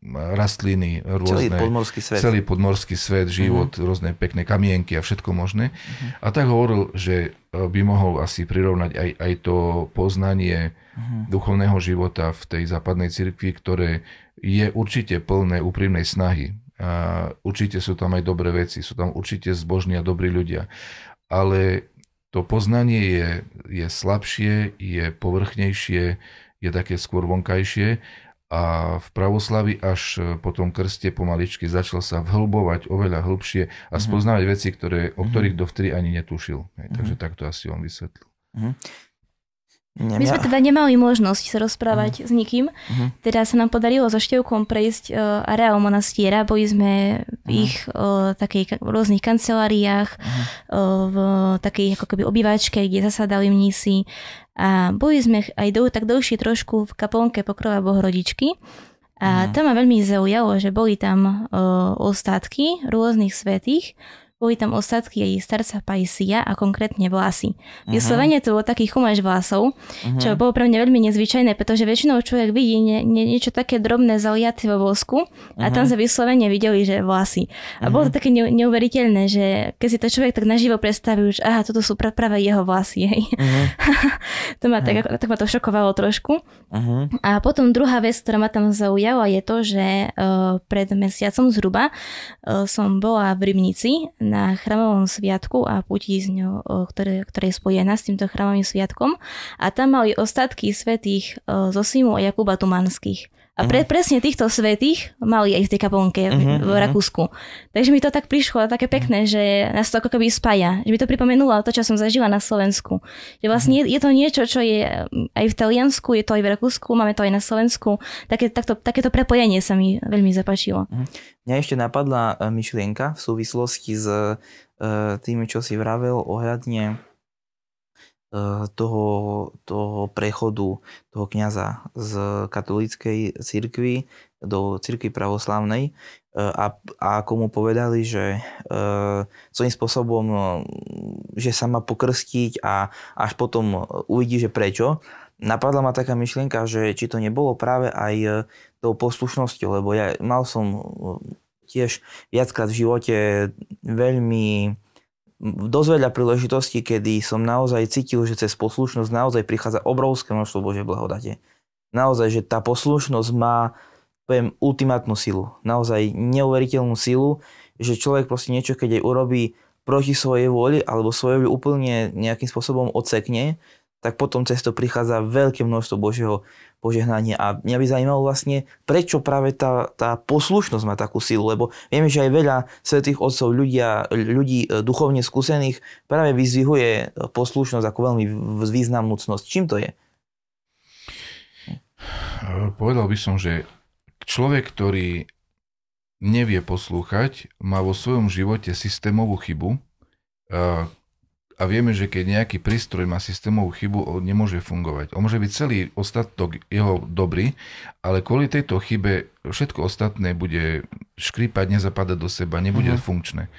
[0.03, 1.49] rastliny rôzne.
[1.49, 2.19] Celý podmorský svet.
[2.21, 3.85] Celý podmorský svet, život, uh-huh.
[3.85, 5.73] rôzne pekné kamienky a všetko možné.
[5.73, 6.09] Uh-huh.
[6.21, 9.57] A tak hovoril, že e, by mohol asi prirovnať aj, aj to
[9.97, 11.27] poznanie uh-huh.
[11.33, 13.89] duchovného života v tej západnej cirkvi, ktoré
[14.37, 16.53] je určite plné úprimnej snahy.
[16.77, 20.69] A určite sú tam aj dobré veci, sú tam určite zbožní a dobrí ľudia.
[21.25, 21.89] Ale
[22.29, 23.29] to poznanie je,
[23.81, 26.21] je slabšie, je povrchnejšie,
[26.61, 27.97] je také skôr vonkajšie
[28.47, 33.97] a v pravoslavi až e, po tom krste pomaličky začal sa vhlbovať oveľa hlbšie a
[33.99, 34.03] mhm.
[34.03, 35.29] spoznávať veci, ktoré, o mhm.
[35.31, 36.63] ktorých dovtedy ani netušil.
[36.79, 37.25] Hej, takže mm-hmm.
[37.27, 38.27] takto asi on vysvetlil.
[39.97, 40.19] Mm-hmm.
[40.21, 42.29] My sme teda nemali možnosť sa rozprávať uh-huh.
[42.29, 42.65] s nikým.
[42.69, 43.09] Uh-huh.
[43.25, 46.45] Teda sa nám podarilo so Števkom prejsť uh, areál monastiera.
[46.45, 47.63] Boli sme v uh-huh.
[47.65, 50.43] ich uh, takej rôznych kanceláriách, uh-huh.
[50.69, 51.17] uh, v
[51.65, 54.05] takej ako keby obývačke, kde zasadali mnísi.
[54.53, 58.53] A boli sme aj do, tak dlhšie trošku v kaplnke pokrova Bohorodičky.
[59.17, 59.49] A uh-huh.
[59.49, 63.97] tam ma veľmi zaujalo, že boli tam uh, ostatky rôznych svetých,
[64.37, 67.57] boli tam ostatky jej starca Pajsia a konkrétne vlasy.
[67.57, 67.97] Uh-huh.
[67.97, 70.21] Vyslovene to bol taký chumáš vlasov, uh-huh.
[70.21, 74.21] čo bolo pre mňa veľmi nezvyčajné, pretože väčšinou človek vidí nie, nie, niečo také drobné
[74.21, 75.25] zaliaté vo vosku a
[75.57, 75.73] uh-huh.
[75.73, 77.49] tam sa vyslovene videli, že vlasy.
[77.81, 77.89] A uh-huh.
[77.89, 79.45] bolo to také ne, neuveriteľné, že
[79.81, 83.09] keď si to človek tak naživo predstaví, že aha, toto sú práve jeho vlasy.
[83.09, 83.21] Hej.
[83.33, 83.65] Uh-huh.
[84.61, 85.17] to ma uh-huh.
[85.17, 86.45] tak, tak ma to šokovalo trošku.
[86.69, 87.09] Uh-huh.
[87.25, 91.89] A potom druhá vec, ktorá ma tam zaujala, je to, že uh, pred mesiacom zhruba
[91.89, 97.59] uh, som bola v Rybnici na chramovom sviatku a putí z ňou, ktoré, ktoré je
[97.59, 99.15] spojená s týmto chramovým sviatkom
[99.55, 103.31] a tam mali ostatky svetých Zosimu a Jakuba Tumanských.
[103.57, 103.89] A pre, uh-huh.
[103.89, 107.33] presne týchto svetých mali aj v tej kaponke uh-huh, v Rakúsku.
[107.73, 110.85] Takže mi to tak prišlo také pekné, že nás to ako keby spája.
[110.85, 113.01] Že mi to pripomenulo to, čo som zažila na Slovensku.
[113.41, 113.89] Že vlastne uh-huh.
[113.89, 114.85] je to niečo, čo je
[115.33, 117.97] aj v Taliansku, je to aj v Rakúsku, máme to aj na Slovensku.
[118.29, 120.85] Také, takto, takéto prepojenie sa mi veľmi zapáčilo.
[120.85, 121.09] Uh-huh.
[121.49, 124.37] Mňa ešte napadla e, myšlienka v súvislosti s uh,
[125.17, 127.06] tým, čo si vravel ohľadne Eh,
[128.75, 129.05] toho,
[129.63, 130.83] toho prechodu
[131.15, 132.11] toho kniaza z
[132.51, 134.03] katolíckej cirkvi
[134.43, 138.39] do cirkvi pravoslavnej eh, a, a komu povedali, že e,
[139.49, 140.25] svojím spôsobom,
[141.33, 145.01] že sa má pokrstiť a až potom uvidí, že prečo.
[145.41, 148.45] Napadla ma taká myšlienka, že či to nebolo práve aj
[148.81, 150.81] tou poslušnosťou, lebo ja mal som
[151.69, 152.01] tiež
[152.33, 153.15] viackrát v živote
[153.85, 154.77] veľmi
[155.43, 160.85] dosť veľa príležitostí, kedy som naozaj cítil, že cez poslušnosť naozaj prichádza obrovské množstvo Božej
[160.85, 161.37] blahodate.
[161.93, 163.77] Naozaj, že tá poslušnosť má
[164.27, 165.55] poviem, ultimátnu silu.
[165.63, 167.39] Naozaj neuveriteľnú silu,
[167.79, 169.43] že človek proste niečo, keď aj urobí
[169.87, 173.55] proti svojej vôli alebo svojej úplne nejakým spôsobom odsekne,
[174.07, 176.47] tak potom cez to prichádza veľké množstvo Božieho
[176.79, 177.35] požehnanie.
[177.35, 182.07] A mňa by zaujímalo vlastne, prečo práve tá, tá poslušnosť má takú silu, lebo vieme,
[182.07, 187.05] že aj veľa svetých otcov, ľudia, ľudí e, duchovne skúsených práve vyzvihuje e,
[187.35, 188.25] poslušnosť ako veľmi
[188.63, 189.43] významnú cnosť.
[189.43, 189.91] Čím to je?
[192.79, 193.67] Povedal by som, že
[194.23, 195.27] človek, ktorý
[196.23, 199.75] nevie poslúchať, má vo svojom živote systémovú chybu,
[201.57, 205.17] a vieme, že keď nejaký prístroj má systémovú chybu, on nemôže fungovať.
[205.17, 207.57] On môže byť celý ostatok jeho dobrý,
[208.05, 210.85] ale kvôli tejto chybe všetko ostatné bude
[211.17, 213.01] škrípať, nezapadať do seba, nebude uh-huh.
[213.01, 213.49] funkčné.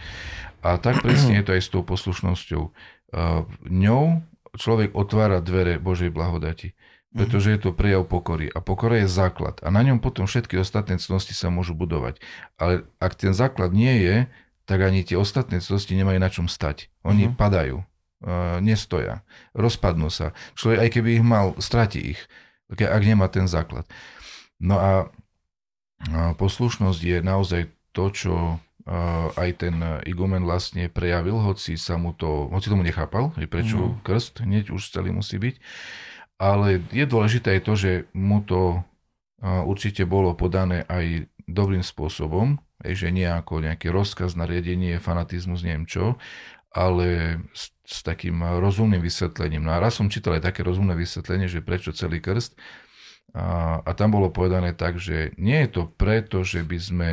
[0.62, 2.62] A tak presne je to aj s tou poslušnosťou.
[3.11, 4.22] Uh, ňou
[4.55, 6.78] človek otvára dvere Božej blahodati,
[7.11, 8.46] pretože je to prejav pokory.
[8.46, 9.59] A pokora je základ.
[9.64, 12.22] A na ňom potom všetky ostatné cnosti sa môžu budovať.
[12.61, 14.16] Ale ak ten základ nie je,
[14.68, 16.92] tak ani tie ostatné cnosti nemajú na čom stať.
[17.00, 17.40] Oni uh-huh.
[17.40, 19.24] padajú, uh, nestoja,
[19.56, 20.36] rozpadnú sa.
[20.52, 22.20] Človek, aj keby ich mal, stratí ich,
[22.68, 23.88] ak nemá ten základ.
[24.60, 27.62] No a uh, poslušnosť je naozaj
[27.96, 33.32] to, čo uh, aj ten igumen vlastne prejavil, hoci sa mu to, hoci tomu nechápal,
[33.40, 34.04] že prečo uh-huh.
[34.04, 35.56] krst hneď už celý musí byť.
[36.38, 38.86] Ale je dôležité aj to, že mu to
[39.42, 46.14] určite bolo podané aj dobrým spôsobom, že nie ako nejaký rozkaz, nariadenie, fanatizmus, neviem čo,
[46.70, 49.66] ale s, s takým rozumným vysvetlením.
[49.66, 52.55] No a raz som čítal aj také rozumné vysvetlenie, že prečo celý krst.
[53.35, 57.11] A, a tam bolo povedané tak, že nie je to preto, že by sme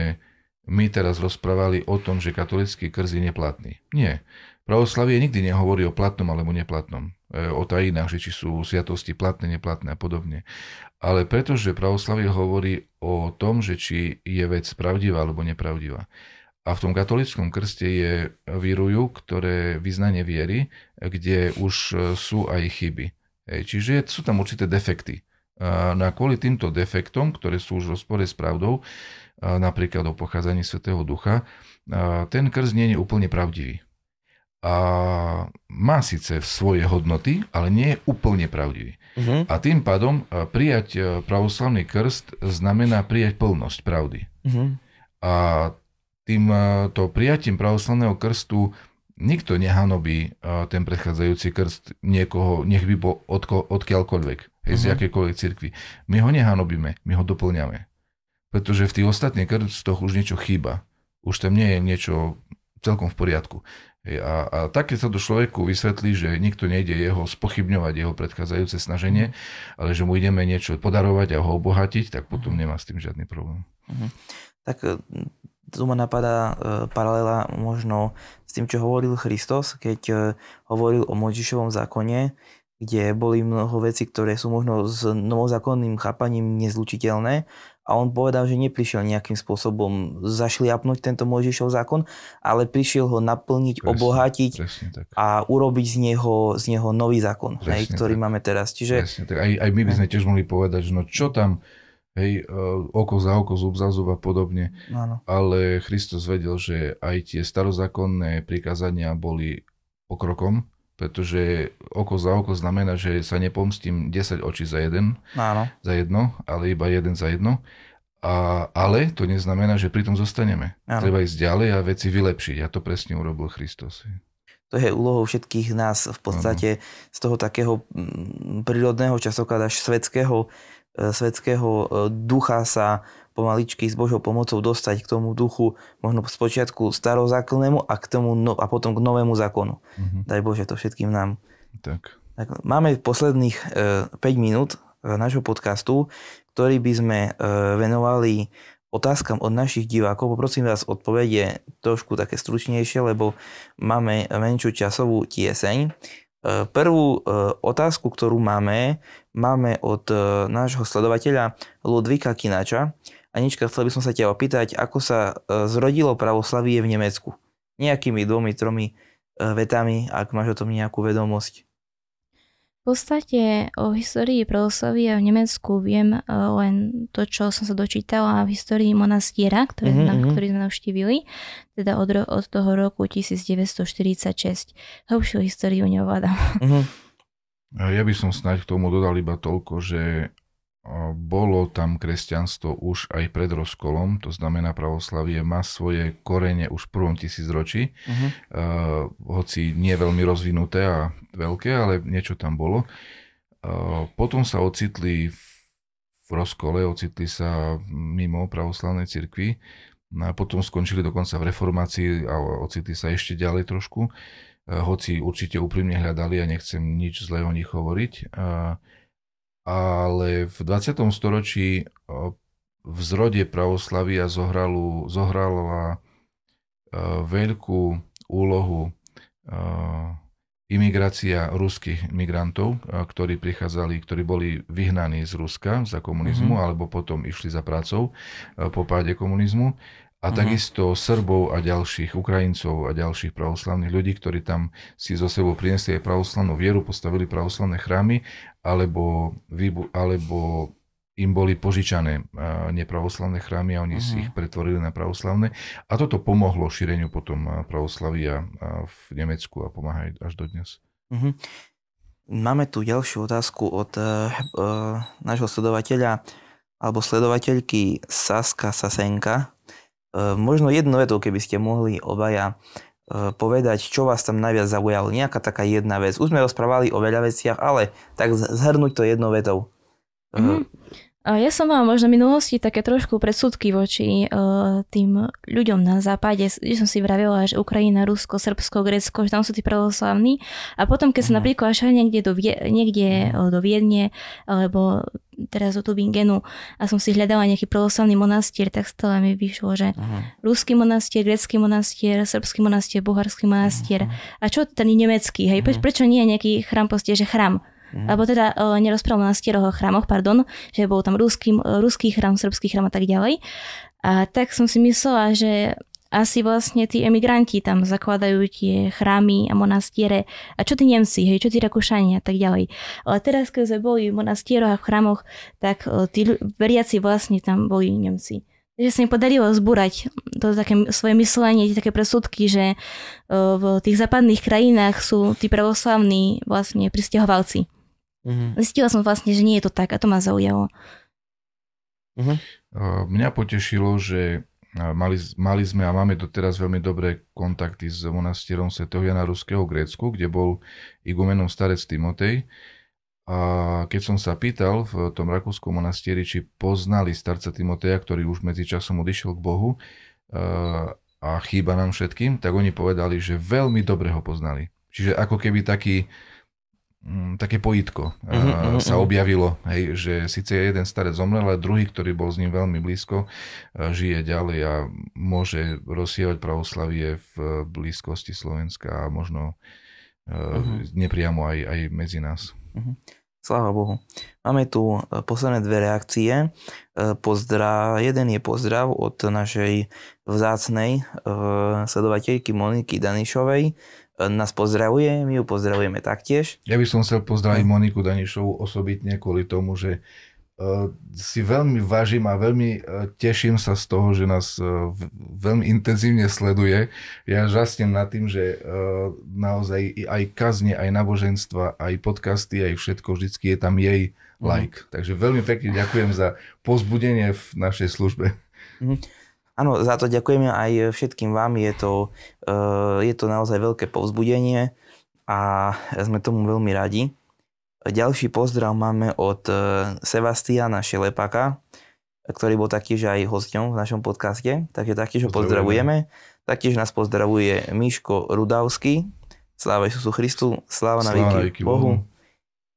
[0.65, 3.73] my teraz rozprávali o tom, že katolický krst je neplatný.
[3.93, 4.25] Nie.
[4.65, 9.93] Pravoslavie nikdy nehovorí o platnom alebo neplatnom, o tajinách, že či sú sviatosti platné, neplatné
[9.93, 10.47] a podobne.
[11.03, 16.07] Ale pretože pravoslavie hovorí o tom, že či je vec pravdivá alebo nepravdivá.
[16.65, 18.13] A v tom katolickom krste je
[18.49, 23.13] vírujú, ktoré vyznanie viery, kde už e, sú aj chyby.
[23.45, 25.21] Čiže sú tam určité defekty.
[25.61, 28.81] Na kvôli týmto defektom, ktoré sú už v rozpore s pravdou,
[29.37, 31.45] napríklad o pochádzaní Svetého Ducha,
[32.33, 33.84] ten krst nie je úplne pravdivý
[34.63, 34.75] a
[35.69, 38.97] má síce svoje hodnoty, ale nie je úplne pravdivý.
[39.15, 39.47] Uh-huh.
[39.47, 44.27] A tým pádom prijať e, pravoslavný krst znamená prijať plnosť pravdy.
[44.43, 44.75] Uh-huh.
[45.23, 45.33] A
[46.27, 48.75] tým e, prijatím pravoslavného krstu
[49.15, 50.29] nikto nehanobí e,
[50.67, 54.75] ten predchádzajúci krst niekoho, nech by bol odko, odkiaľkoľvek, uh-huh.
[54.75, 55.69] z akékoľvek cirkvi.
[56.11, 57.87] My ho nehanobíme, my ho doplňame.
[58.51, 60.83] Pretože v tých ostatných krstoch už niečo chýba.
[61.23, 62.15] Už tam nie je niečo
[62.83, 63.57] celkom v poriadku.
[64.05, 68.77] A, a tak, keď sa to človeku vysvetlí, že nikto nejde jeho spochybňovať jeho predchádzajúce
[68.77, 69.33] snaženie,
[69.81, 72.59] ale že mu ideme niečo podarovať a ho obohatiť, tak potom mhm.
[72.61, 73.65] nemá s tým žiadny problém.
[73.89, 74.09] Uh-huh.
[74.65, 75.01] Tak e,
[75.73, 76.53] tu ma napadá uh,
[76.89, 78.13] paralela možno
[78.45, 80.17] s tým, čo hovoril Christos, keď uh,
[80.69, 82.33] hovoril o Mojžišovom zákone,
[82.79, 87.47] kde boli mnoho vecí, ktoré sú možno s novozákonným chápaním nezlučiteľné
[87.85, 92.09] a on povedal, že neprišiel nejakým spôsobom zašliapnúť tento Mojžišov zákon,
[92.41, 95.05] ale prišiel ho naplniť, presne, obohatiť presne tak.
[95.13, 98.21] a urobiť z neho, z neho nový zákon, hej, ktorý tak.
[98.25, 98.73] máme teraz.
[98.73, 99.37] Čiže, presne tak.
[99.37, 101.61] Aj, aj my by sme tiež mohli povedať, že no čo tam,
[102.17, 102.59] hej, e,
[102.89, 104.73] oko za oko, zub za zub a podobne.
[104.89, 105.21] Áno.
[105.29, 109.61] Ale Kristus vedel, že aj tie starozákonné prikázania boli
[110.09, 110.65] pokrokom,
[110.95, 115.67] pretože oko za oko znamená, že sa nepomstím 10 očí za jeden, Áno.
[115.83, 117.59] za jedno, ale iba jeden za jedno.
[118.25, 120.73] A, ale to neznamená, že pri tom zostaneme.
[120.87, 121.03] Áno.
[121.03, 122.57] Treba ísť ďalej a veci vylepšiť.
[122.65, 124.07] A to presne urobil Kristus.
[124.73, 126.69] To je úlohou všetkých nás v podstate
[127.13, 130.49] z toho takého mm, prírodného časoklada až svetského,
[130.97, 133.05] e, svetského e, ducha sa
[133.35, 138.55] pomaličky s Božou pomocou dostať k tomu duchu, možno spočiatku starozákonnému a, k tomu, no,
[138.55, 139.77] a potom k novému zákonu.
[139.99, 140.17] Mhm.
[140.25, 141.37] Daj Bože to všetkým nám.
[141.83, 142.17] Tak.
[142.35, 143.55] Tak, máme posledných
[144.11, 146.11] e, 5 minút e, nášho podcastu,
[146.51, 147.31] ktorý by sme e,
[147.79, 148.51] venovali
[148.95, 150.35] otázkam od našich divákov.
[150.35, 153.35] Poprosím vás odpovede trošku také stručnejšie, lebo
[153.75, 155.77] máme menšiu časovú tieseň.
[155.83, 155.89] E,
[156.71, 157.19] Prvú e,
[157.59, 159.03] otázku, ktorú máme,
[159.35, 160.15] máme od e,
[160.47, 162.95] nášho sledovateľa Ludvika Kinača.
[163.35, 167.35] Anička, chcel by som sa ťa opýtať, ako sa e, zrodilo pravoslavie v Nemecku?
[167.83, 168.93] Nejakými dvomi, tromi e,
[169.43, 171.67] vetami, ak máš o tom nejakú vedomosť.
[172.85, 178.45] V podstate o histórii pravoslavia v Nemecku viem eh, len to, čo som sa dočítala
[178.45, 180.05] v histórii monastiera, ktoré, Mhm, mm-hmm.
[180.05, 180.29] na, mhm.
[180.29, 181.17] ktorý sme navštívili,
[181.73, 184.77] teda od, ro- od toho roku 1946.
[185.09, 186.37] Hĺbšiu históriu neovládam.
[186.61, 186.81] Mhm.
[187.81, 190.29] A Ja by som snáď k tomu dodal iba toľko, že
[191.17, 196.93] bolo tam kresťanstvo už aj pred rozkolom, to znamená pravoslavie má svoje korene už v
[196.93, 198.27] prvom tisícročí, Mhm.
[198.53, 202.85] uh, hoci nie veľmi rozvinuté a veľké, ale niečo tam bolo.
[203.65, 205.39] Uh, potom sa ocitli v,
[206.29, 209.57] v rozkole, ocitli sa mimo pravoslavnej cirkvi,
[210.13, 215.17] no a potom skončili dokonca v reformácii a ocitli sa ešte ďalej trošku, uh, hoci
[215.17, 218.13] určite úprimne hľadali a nechcem nič zlé o nich hovoriť.
[218.37, 218.77] Uh,
[219.65, 221.01] ale v 20.
[221.09, 221.89] storočí
[222.85, 227.97] v zrode pravoslavia zohralu, zohrala uh, veľkú
[228.29, 228.93] úlohu
[229.49, 230.13] uh,
[230.69, 236.61] imigrácia ruských migrantov, uh, ktorí prichádzali, ktorí boli vyhnaní z Ruska za komunizmu, Mhm.
[236.61, 238.13] alebo potom išli za prácou
[238.53, 239.73] po páde komunizmu.
[240.23, 240.35] A Mhm.
[240.35, 245.99] takisto Srbov a ďalších Ukrajincov a ďalších pravoslavných ľudí, ktorí tam si zo sebou priniesli
[245.99, 248.25] aj pravoslavnú vieru, postavili pravoslavné chrámy,
[248.65, 249.35] alebo,
[249.93, 250.71] alebo
[251.15, 254.21] im boli požičané a, nepravoslavné chrámy a oni si Mhm.
[254.25, 255.53] ich pretvorili na pravoslavné.
[255.87, 258.43] A toto pomohlo šíreniu potom a, pravoslavia
[258.83, 260.81] v Nemecku a pomáha až dodnes.
[261.13, 261.37] Mhm.
[262.25, 266.25] Máme tu ďalšiu otázku od uh, uh, nášho sledovateľa
[266.81, 269.53] alebo sledovateľky Saska Sasenka.
[270.15, 272.55] Uh, možno jednu vetou, keby ste mohli obaja
[273.11, 275.11] uh, povedať, čo vás tam najviac zaujalo.
[275.11, 276.15] Nejaká taká jedna vec.
[276.15, 279.67] Už sme rozprávali o veľa veciach, ale tak zhrnúť to jednou vetou.
[280.31, 280.71] Mhm.
[281.25, 285.97] A ja som mala možno v minulosti také trošku predsudky voči uh, tým ľuďom na
[285.97, 290.37] západe, že som si vravila, že Ukrajina, Rusko, Srbsko, Grécko, že tam sú tí pravoslavní.
[290.77, 291.37] A potom, keď som Mhm.
[291.41, 294.13] napríklad šla niekde, do, Vie- niekde uh, do Viedne,
[294.45, 295.01] alebo
[295.47, 296.43] teraz do Tubingenu
[296.77, 300.01] a som si hľadala nejaký pravoslavný monastier, tak stále mi vyšlo, že uh,
[300.41, 304.09] ruský monastier, grecký monastier, srbský monastier, bulharský monastier.
[304.41, 305.47] A čo ten nemecký?
[305.49, 305.61] Hej.
[305.63, 307.63] Preč, prečo nie je nejaký chrám proste, že chrám?
[307.95, 308.07] Mhm.
[308.11, 310.43] Alebo teda uh, nerozprával o monastieroch o chrámoch, pardon,
[310.75, 313.39] že bol tam ruský, ruský chrám, srbský chrám a tak ďalej.
[314.05, 315.79] A tak som si myslela, že
[316.15, 320.23] asi vlastne tí emigranti tam zakladajú tie chrámy a monastiere.
[320.55, 322.71] A čo tí Nemci, hej, čo tí Rakúšania a tak ďalej.
[323.03, 325.27] Ale teraz, keď sme boli v monastieroch a v chrámoch,
[325.59, 328.47] tak uh, tí veriaci vlastne tam boli Nemci.
[328.75, 333.79] Takže sa mi podarilo zbúrať to také svoje myslenie, tie také presudky, že uh, v
[333.83, 337.67] tých západných krajinách sú tí pravoslavní vlastne pristahovalci.
[338.23, 338.55] Mhm.
[338.59, 340.71] Zistila som vlastne, že nie je to tak a to ma zaujalo.
[342.15, 342.35] Mhm.
[342.75, 348.67] Uh, Mňa potešilo, že mali, mali sme a máme doteraz veľmi dobré kontakty s monastierom
[348.67, 348.91] Sv.
[348.91, 350.59] Jana Ruského v Grécku, kde bol
[351.07, 352.43] igumenom starec Timotej.
[353.25, 353.39] A
[353.89, 359.01] keď som sa pýtal v tom rakúskom monastieri, či poznali starca Timoteja, ktorý už medzičasom
[359.01, 359.81] odišiel k Bohu
[361.25, 364.69] a chýba nám všetkým, tak oni povedali, že veľmi dobre ho poznali.
[364.93, 366.05] Čiže ako keby taký,
[367.37, 371.85] také pojitko Mhm, uh, mhm, sa objavilo, hej, že síce jeden starec zomrel, ale druhý,
[371.85, 374.73] ktorý bol s ním veľmi blízko, uh, žije ďalej a
[375.13, 379.53] môže rozsievať pravoslavie v blízkosti Slovenska a možno
[380.25, 380.97] uh, Mhm.
[380.97, 382.57] nepriamo aj, aj medzi nás.
[383.45, 384.01] Sláva Bohu.
[384.41, 386.49] Máme tu posledné dve reakcie.
[387.21, 389.85] Pozdrav, jeden je pozdrav od našej
[390.25, 391.05] vzácnej
[391.85, 393.77] sledovateľky Moniky Danišovej.
[394.15, 396.59] E, Nás pozdravuje, my ju pozdravujeme taktiež.
[396.63, 399.99] Ja by som chcel pozdraviť Moniku Danišovu osobitne kvôli tomu, že
[401.19, 404.63] si veľmi vážim a veľmi e, teším sa z toho, že nás e,
[405.43, 406.87] veľmi intenzívne sleduje.
[407.27, 408.63] Ja žasnem nad tým, že
[409.35, 414.47] naozaj aj kazne, aj náboženstva, aj podcasty, aj všetko, vždycky je tam jej mhm.
[414.47, 414.77] like.
[414.79, 414.85] Mm.
[414.95, 418.31] Takže veľmi pekne ďakujem za pozbudenie v našej službe.
[418.79, 419.03] Mm.
[419.55, 421.55] Áno, za to ďakujeme aj všetkým vám.
[421.55, 422.11] Je to,
[422.99, 424.75] je to naozaj veľké povzbudenie
[425.25, 427.15] a sme tomu veľmi radi.
[427.85, 429.53] Ďalší pozdrav máme od e,
[430.01, 431.61] Sebastiana Šelepaka,
[432.25, 436.09] ktorý bol taktiež aj hosťom v našom podcaste, takže taktiež ho pozdravujeme.
[436.49, 439.05] Taktiež nás pozdravuje Miško Rudavský.
[439.53, 442.01] Sláva Isusu Christu, sláva na veky Bohu.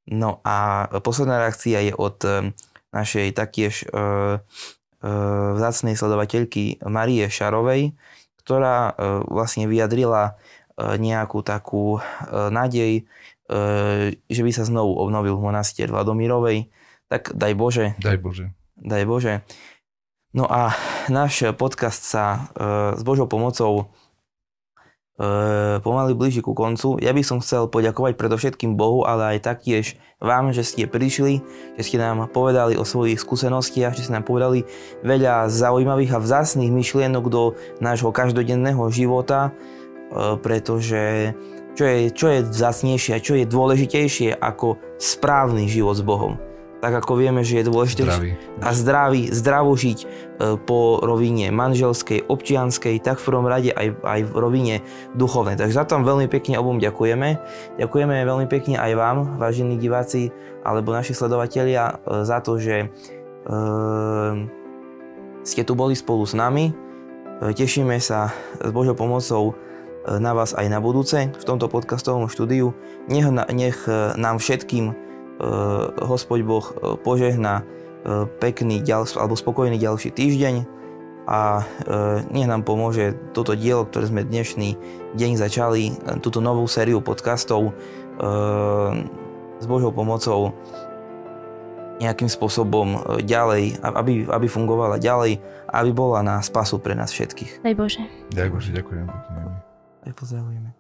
[0.05, 2.53] No a posledná reakcia je od e,
[2.93, 4.41] našej taktiež uh,
[5.03, 7.95] vzácnej sledovateľky Marie Šarovej,
[8.43, 10.39] ktorá uh, vlastne vyjadrila
[10.79, 11.99] nejakú takú
[12.31, 13.03] nádej,
[14.31, 16.71] že by sa znovu obnovil monastier Vladomírovej,
[17.11, 17.87] tak daj Bože.
[17.99, 18.55] Daj Bože.
[18.79, 19.43] Daj Bože.
[20.31, 20.71] No a
[21.11, 22.55] náš podcast sa
[22.95, 23.91] s Božou pomocou
[25.83, 26.95] pomaly blíži ku koncu.
[27.03, 31.43] Ja by som chcel poďakovať predovšetkým Bohu, ale aj taktiež vám, že ste prišli,
[31.75, 34.63] že ste nám povedali o svojich skúsenostiach, že ste nám povedali
[35.03, 39.51] veľa zaujímavých a vzácných myšlienok do nášho každodenného života,
[40.39, 41.35] pretože
[41.75, 46.48] čo je, čo je vzácnejšie a čo je dôležitejšie ako správny život s Bohom.
[46.79, 48.31] Tak ako vieme, že je dôležité zdravý.
[48.63, 50.07] a zdravý, zdravo žiť e,
[50.63, 54.75] po rovine manželskej, občianskej, tak v prvom rade aj, aj v rovine
[55.19, 55.59] duchovnej.
[55.59, 57.35] Takže za to veľmi pekne obom ďakujeme.
[57.83, 60.31] Ďakujeme veľmi pekne aj vám, vážení diváci
[60.63, 62.87] alebo naši sledovatelia, e, za to, že e,
[65.43, 66.71] ste tu boli spolu s nami.
[67.39, 69.55] Tešíme sa s Božou pomocou
[70.17, 72.73] na vás aj na budúce v tomto podcastovom štúdiu.
[73.13, 74.95] Nech, nech e, nám všetkým e,
[76.03, 77.63] Hospod Boh e, požehná
[78.39, 80.65] pekný ďal, alebo spokojný ďalší týždeň
[81.29, 81.61] a
[82.33, 84.79] nech nám pomôže toto dielo, ktoré sme dnešný
[85.13, 85.93] deň začali,
[86.25, 87.77] túto novú sériu podcastov
[89.61, 90.57] s Božou pomocou
[92.01, 97.61] nejakým spôsobom ďalej, aby, aby fungovala ďalej, aby bola na spasu pre nás všetkých.
[97.61, 98.01] Daj Bože.
[98.33, 99.05] Daj Bože, ďakujem.
[100.07, 100.78] Aj pozdravujeme.